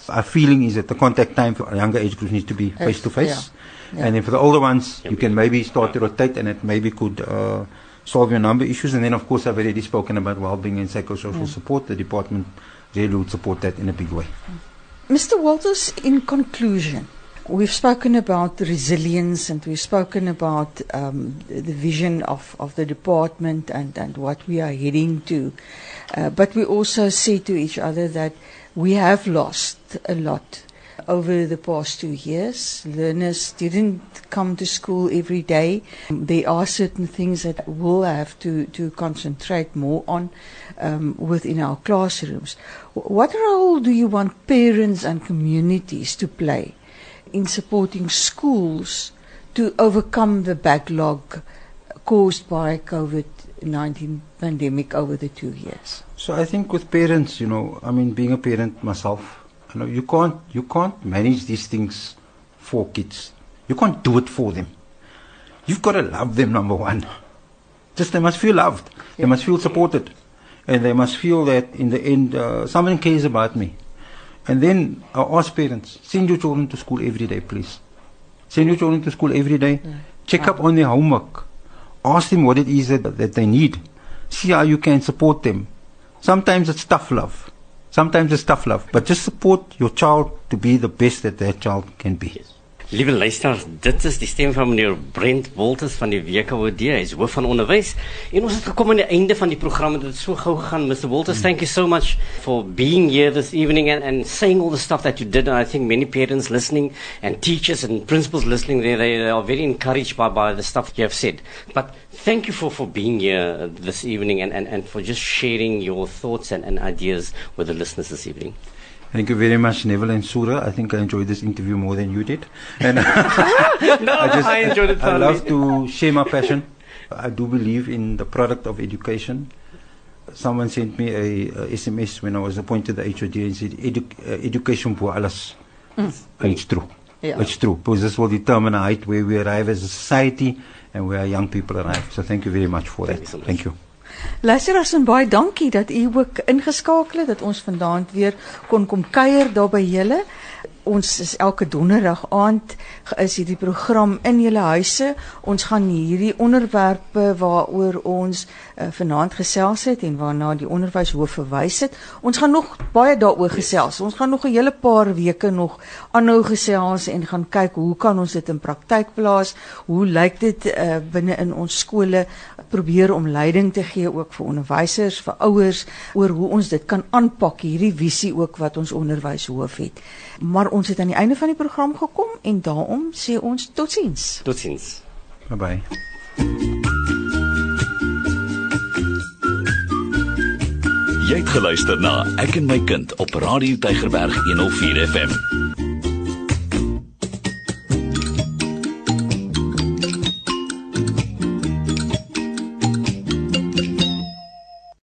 Our 0.09 0.23
feeling 0.23 0.65
is 0.65 0.75
that 0.75 0.89
the 0.89 0.95
contact 0.95 1.35
time 1.37 1.55
for 1.55 1.75
younger 1.75 1.99
age 1.99 2.17
groups 2.17 2.33
needs 2.33 2.47
to 2.47 2.55
be 2.55 2.71
face 2.71 3.01
to 3.03 3.11
face. 3.11 3.29
yeah. 3.29 3.99
Yeah. 3.99 4.07
And 4.07 4.15
then 4.17 4.23
for 4.23 4.33
the 4.33 4.39
older 4.39 4.61
ones, 4.61 5.03
you 5.05 5.17
can 5.17 5.35
maybe 5.35 5.63
start 5.63 5.93
to 5.93 6.01
rotate 6.01 6.37
and 6.37 6.49
it 6.49 6.65
maybe 6.65 6.91
could 6.91 7.21
uh, 7.21 7.65
solve 8.05 8.31
your 8.31 8.41
number 8.41 8.65
issues. 8.65 8.95
And 8.95 9.05
then, 9.05 9.15
of 9.15 9.27
course, 9.29 9.47
I've 9.47 9.57
already 9.57 9.81
spoken 9.83 10.17
about 10.17 10.39
well-being 10.39 10.79
and 10.79 10.89
psychosocial 10.89 11.47
support. 11.47 11.87
The 11.87 11.97
department 11.97 12.47
really 12.95 13.15
would 13.15 13.31
support 13.31 13.61
that 13.61 13.79
in 13.79 13.89
a 13.89 13.93
big 13.93 14.11
way. 14.11 14.27
Mr. 15.09 15.39
Walters, 15.39 15.93
in 16.03 16.23
conclusion, 16.23 17.07
we've 17.47 17.73
spoken 17.73 18.15
about 18.15 18.59
resilience 18.61 19.51
and 19.51 19.65
we've 19.67 19.81
spoken 19.81 20.29
about 20.29 20.81
um, 20.93 21.39
the 21.47 21.61
the 21.61 21.75
vision 21.75 22.23
of, 22.23 22.57
of 22.59 22.75
the 22.75 22.87
department 22.87 23.71
and, 23.71 23.97
and 23.99 24.17
what 24.17 24.47
we 24.49 24.61
are 24.61 24.73
heading 24.73 25.21
to. 25.23 25.53
Uh, 26.17 26.31
but 26.31 26.55
we 26.55 26.65
also 26.65 27.11
say 27.11 27.39
to 27.39 27.55
each 27.55 27.79
other 27.79 28.09
that 28.09 28.33
we 28.75 28.95
have 28.95 29.27
lost 29.27 29.79
a 30.09 30.15
lot 30.15 30.63
over 31.07 31.47
the 31.47 31.57
past 31.57 32.01
two 32.01 32.13
years. 32.13 32.85
Learners 32.87 33.53
didn't 33.53 34.03
come 34.31 34.57
to 34.57 34.67
school 34.67 35.11
every 35.13 35.43
day. 35.43 35.83
There 36.11 36.49
are 36.49 36.67
certain 36.67 37.07
things 37.07 37.43
that 37.43 37.69
we'll 37.69 38.03
have 38.03 38.39
to, 38.41 38.67
to 38.67 38.91
concentrate 38.91 39.77
more 39.77 40.05
on 40.09 40.31
um, 40.79 41.15
within 41.19 41.61
our 41.61 41.77
classrooms. 41.77 42.57
What 42.95 43.35
role 43.35 43.81
do 43.81 43.91
you 43.91 44.09
want 44.09 44.47
parents 44.47 45.05
and 45.05 45.25
communities 45.25 46.17
to 46.17 46.29
play 46.29 46.75
in 47.33 47.47
supporting 47.47 48.09
schools 48.09 49.13
to 49.55 49.75
overcome 49.79 50.45
the 50.45 50.55
backlog 50.55 51.43
caused 52.05 52.49
by 52.49 52.79
COVID-19 53.65 54.21
pandemic 54.39 54.95
over 54.95 55.17
the 55.17 55.29
two 55.29 55.51
years? 55.51 56.03
So 56.17 56.35
I 56.35 56.45
think 56.45 56.73
with 56.73 56.91
parents, 56.91 57.41
you 57.41 57.47
know, 57.47 57.79
I 57.83 57.91
mean, 57.91 58.13
being 58.13 58.33
a 58.33 58.39
parent 58.39 58.83
myself, 58.83 59.45
you 59.73 59.81
know, 59.81 59.87
you 59.87 60.03
can't 60.03 60.37
you 60.53 60.63
can't 60.63 61.05
manage 61.05 61.47
these 61.47 61.67
things 61.67 62.17
for 62.59 62.89
kids. 62.89 63.33
You 63.69 63.75
can't 63.75 64.03
do 64.03 64.19
it 64.19 64.29
for 64.29 64.53
them. 64.53 64.69
You've 65.67 65.83
got 65.83 65.93
to 65.93 66.03
love 66.03 66.37
them. 66.37 66.53
Number 66.53 66.75
one, 66.75 67.07
just 67.97 68.13
they 68.13 68.21
must 68.21 68.39
feel 68.39 68.55
loved. 68.57 68.91
They 69.17 69.25
must 69.25 69.45
feel 69.45 69.59
supported, 69.59 70.11
and 70.67 70.85
they 70.85 70.93
must 70.93 71.17
feel 71.17 71.45
that 71.47 71.75
in 71.75 71.91
the 71.91 72.01
end, 72.01 72.35
uh, 72.35 72.67
someone 72.67 72.99
cares 72.99 73.25
about 73.25 73.57
me. 73.57 73.77
And 74.47 74.63
then 74.63 75.03
I 75.15 75.23
ask 75.23 75.57
parents, 75.57 75.99
send 76.03 76.29
your 76.29 76.37
children 76.37 76.69
to 76.69 76.77
school 76.77 77.01
every 77.01 77.27
day, 77.27 77.41
please. 77.41 77.81
Send 78.49 78.69
your 78.69 78.77
children 78.77 79.03
to 79.03 79.11
school 79.11 79.35
every 79.35 79.57
day. 79.57 79.81
Check 80.27 80.47
up 80.49 80.61
on 80.61 80.75
their 80.75 80.87
homework. 80.87 81.47
Ask 82.05 82.31
them 82.31 82.45
what 82.45 82.59
it 82.59 82.69
is 82.69 82.89
that, 82.89 83.17
that 83.17 83.33
they 83.33 83.47
need. 83.47 83.81
See 84.29 84.51
how 84.51 84.63
you 84.63 84.79
can 84.79 85.01
support 85.01 85.43
them. 85.43 85.67
Sometimes 86.21 86.69
it's 86.69 86.85
tough 86.85 87.11
love. 87.11 87.51
Sometimes 87.91 88.33
it's 88.33 88.43
tough 88.43 88.67
love. 88.67 88.89
But 88.93 89.07
just 89.07 89.23
support 89.23 89.79
your 89.79 89.91
child 89.91 90.39
to 90.51 90.57
be 90.57 90.77
the 90.77 90.89
best 90.89 91.23
that 91.23 91.39
that 91.39 91.61
child 91.61 91.87
can 91.99 92.17
be. 92.17 92.43
Liewe 92.93 93.13
luisteraars, 93.17 93.63
dit 93.81 94.05
is 94.05 94.19
die 94.21 94.27
stem 94.29 94.51
van 94.53 94.69
meneer 94.69 94.93
Brent 95.17 95.47
Wolters 95.57 95.95
van 95.97 96.11
die 96.13 96.19
WKOD. 96.21 96.83
Hy 96.93 96.99
is 97.01 97.15
hoof 97.17 97.33
van 97.39 97.47
onderwys. 97.49 97.95
En 98.29 98.45
ons 98.45 98.59
het 98.59 98.67
gekom 98.69 98.93
aan 98.93 99.01
die 99.01 99.07
einde 99.09 99.33
van 99.39 99.49
die 99.49 99.57
program. 99.57 99.97
Dit 99.97 100.11
het 100.11 100.21
so 100.21 100.37
gou 100.37 100.53
gegaan. 100.59 100.85
Mr. 100.91 101.09
Wolters, 101.09 101.41
thank 101.41 101.65
you 101.65 101.71
so 101.71 101.87
much 101.89 102.19
for 102.45 102.61
being 102.61 103.09
here 103.09 103.33
this 103.33 103.55
evening 103.57 103.89
and, 103.89 104.05
and 104.05 104.29
saying 104.29 104.61
all 104.61 104.69
the 104.69 104.83
stuff 104.83 105.01
that 105.09 105.17
you 105.19 105.25
did. 105.25 105.49
And 105.49 105.57
I 105.57 105.65
think 105.65 105.89
many 105.89 106.05
parents 106.05 106.51
listening 106.53 106.93
and 107.23 107.41
teachers 107.41 107.89
and 107.89 108.05
principals 108.07 108.45
listening, 108.45 108.83
they, 108.83 108.97
they, 108.97 109.17
they 109.17 109.33
are 109.33 109.43
very 109.43 109.65
encouraged 109.65 110.19
by, 110.19 110.29
by 110.29 110.53
the 110.53 110.63
stuff 110.63 110.93
you 110.97 111.05
have 111.09 111.17
said. 111.17 111.41
But 111.73 111.95
thank 112.13 112.47
you 112.49 112.53
for, 112.53 112.71
for 112.71 112.87
being 112.87 113.21
here 113.21 113.67
this 113.67 114.05
evening 114.05 114.43
and, 114.43 114.53
and, 114.53 114.69
and 114.69 114.87
for 114.87 115.01
just 115.01 115.23
sharing 115.23 115.81
your 115.81 116.07
thoughts 116.07 116.53
and, 116.53 116.63
and 116.63 116.79
ideas 116.79 117.33
with 117.57 117.69
the 117.69 117.75
listeners 117.75 118.11
this 118.11 118.27
evening. 118.27 118.55
Thank 119.15 119.29
you 119.29 119.37
very 119.37 119.57
much, 119.57 119.87
Neville 119.87 120.11
and 120.11 120.25
Sura. 120.25 120.67
I 120.67 120.73
think 120.73 120.93
I 120.93 120.99
enjoyed 120.99 121.29
this 121.29 121.45
interview 121.45 121.77
more 121.77 121.95
than 121.95 122.11
you 122.11 122.25
did. 122.25 122.47
And 122.81 122.97
no, 124.03 124.13
I, 124.13 124.67
enjoyed 124.69 124.91
it 124.91 125.01
I 125.05 125.17
love 125.19 125.47
to 125.47 125.87
share 125.87 126.13
my 126.13 126.25
passion. 126.25 126.65
I 127.13 127.31
do 127.31 127.47
believe 127.47 127.89
in 127.89 128.17
the 128.17 128.25
product 128.25 128.67
of 128.67 128.81
education. 128.81 129.53
Someone 130.33 130.69
sent 130.69 130.99
me 130.99 131.15
a, 131.15 131.47
a 131.47 131.67
SMS 131.79 132.23
when 132.23 132.35
I 132.35 132.41
was 132.41 132.59
appointed 132.59 132.97
the 132.97 133.05
HOD 133.05 133.37
and 133.37 133.57
said, 133.57 133.71
Edu- 133.79 134.19
uh, 134.27 134.33
education 134.45 134.97
for 134.97 135.15
alles. 135.15 135.55
And 135.97 136.13
it's 136.41 136.65
true. 136.65 136.89
Yeah. 137.23 137.39
It's 137.41 137.57
true. 137.57 137.77
Because 137.77 138.03
this 138.03 138.19
will 138.19 138.27
determine 138.27 138.75
our 138.75 138.83
height 138.83 139.07
where 139.07 139.25
we 139.25 139.39
arrive 139.39 139.69
as 139.69 139.85
a 139.85 139.89
society 139.89 140.59
and 140.93 141.07
where 141.07 141.21
our 141.21 141.27
young 141.27 141.47
people 141.47 141.79
arrive. 141.79 142.13
So 142.13 142.25
thank 142.25 142.47
you 142.47 142.51
very 142.51 142.67
much 142.67 142.89
for 142.89 143.07
Thank 143.07 143.21
that. 143.21 143.23
you 143.27 143.31
so 143.31 143.39
much. 143.39 143.47
Thank 143.47 143.65
you. 143.65 143.77
Luisteraars 144.41 144.93
en 144.93 145.05
baie 145.05 145.29
dankie 145.29 145.71
dat 145.71 145.91
u 145.91 146.09
ook 146.15 146.39
ingeskakel 146.45 147.19
het 147.19 147.27
dat 147.27 147.43
ons 147.43 147.61
vanaand 147.63 148.13
weer 148.13 148.35
kon 148.69 148.87
kom 148.87 149.11
kuier 149.11 149.53
daar 149.53 149.69
by 149.69 149.81
julle. 149.81 150.25
Ons 150.85 151.21
is 151.21 151.31
elke 151.41 151.65
donderdag 151.65 152.27
aand 152.29 152.75
is 153.17 153.39
hierdie 153.39 153.57
program 153.57 154.19
in 154.29 154.43
julle 154.43 154.61
huise. 154.61 155.15
Ons 155.49 155.65
gaan 155.71 155.87
hierdie 155.89 156.35
onderwerpe 156.37 157.31
waaroor 157.41 158.03
ons 158.05 158.43
uh, 158.45 158.91
vanaand 158.93 159.33
gesels 159.39 159.87
het 159.89 160.05
en 160.05 160.19
waarna 160.21 160.51
die 160.61 160.69
onderwyshoof 160.69 161.39
verwys 161.39 161.79
het. 161.87 161.97
Ons 162.21 162.43
gaan 162.43 162.53
nog 162.53 162.75
baie 162.93 163.15
daaroor 163.17 163.55
gesels. 163.57 164.03
Ons 164.05 164.19
gaan 164.19 164.35
nog 164.37 164.45
'n 164.45 164.53
hele 164.53 164.73
paar 164.73 165.15
weke 165.15 165.51
nog 165.51 165.79
aanhou 166.13 166.43
gesels 166.45 167.09
en 167.09 167.25
gaan 167.27 167.47
kyk 167.49 167.81
hoe 167.81 167.97
kan 167.97 168.19
ons 168.19 168.33
dit 168.33 168.49
in 168.49 168.61
praktyk 168.61 169.15
plaas? 169.15 169.55
Hoe 169.87 170.05
lyk 170.07 170.41
dit 170.41 170.67
uh, 170.67 171.01
binne 171.01 171.37
in 171.37 171.55
ons 171.55 171.79
skole? 171.79 172.27
Probeer 172.69 173.15
om 173.15 173.29
leiding 173.29 173.73
te 173.73 173.83
gee 173.83 174.13
ook 174.13 174.33
vir 174.33 174.47
onderwysers, 174.47 175.23
vir 175.23 175.35
ouers 175.39 175.87
oor 176.15 176.29
hoe 176.29 176.49
ons 176.49 176.69
dit 176.69 176.85
kan 176.85 177.05
aanpak, 177.11 177.61
hierdie 177.61 177.95
visie 177.95 178.37
ook 178.37 178.57
wat 178.57 178.77
ons 178.77 178.93
onderwyshoof 178.93 179.77
het. 179.77 180.01
Maar 180.41 180.69
ons 180.69 180.89
het 180.89 180.99
aan 180.99 181.07
die 181.07 181.17
einde 181.17 181.37
van 181.37 181.47
die 181.47 181.57
program 181.57 181.97
gekom 181.97 182.29
en 182.43 182.61
daarom 182.61 183.09
sê 183.13 183.39
ons 183.41 183.71
totsiens. 183.75 184.41
Totsiens. 184.43 185.03
Bye 185.49 185.57
bye. 185.57 185.83
Jy 191.29 191.41
het 191.41 191.49
geluister 191.49 192.01
na 192.01 192.27
Ek 192.37 192.57
en 192.61 192.67
my 192.69 192.81
kind 192.85 193.15
op 193.17 193.35
Radio 193.35 193.77
Tygerberg 193.81 194.35
104 194.45 195.07
FM. 195.09 195.64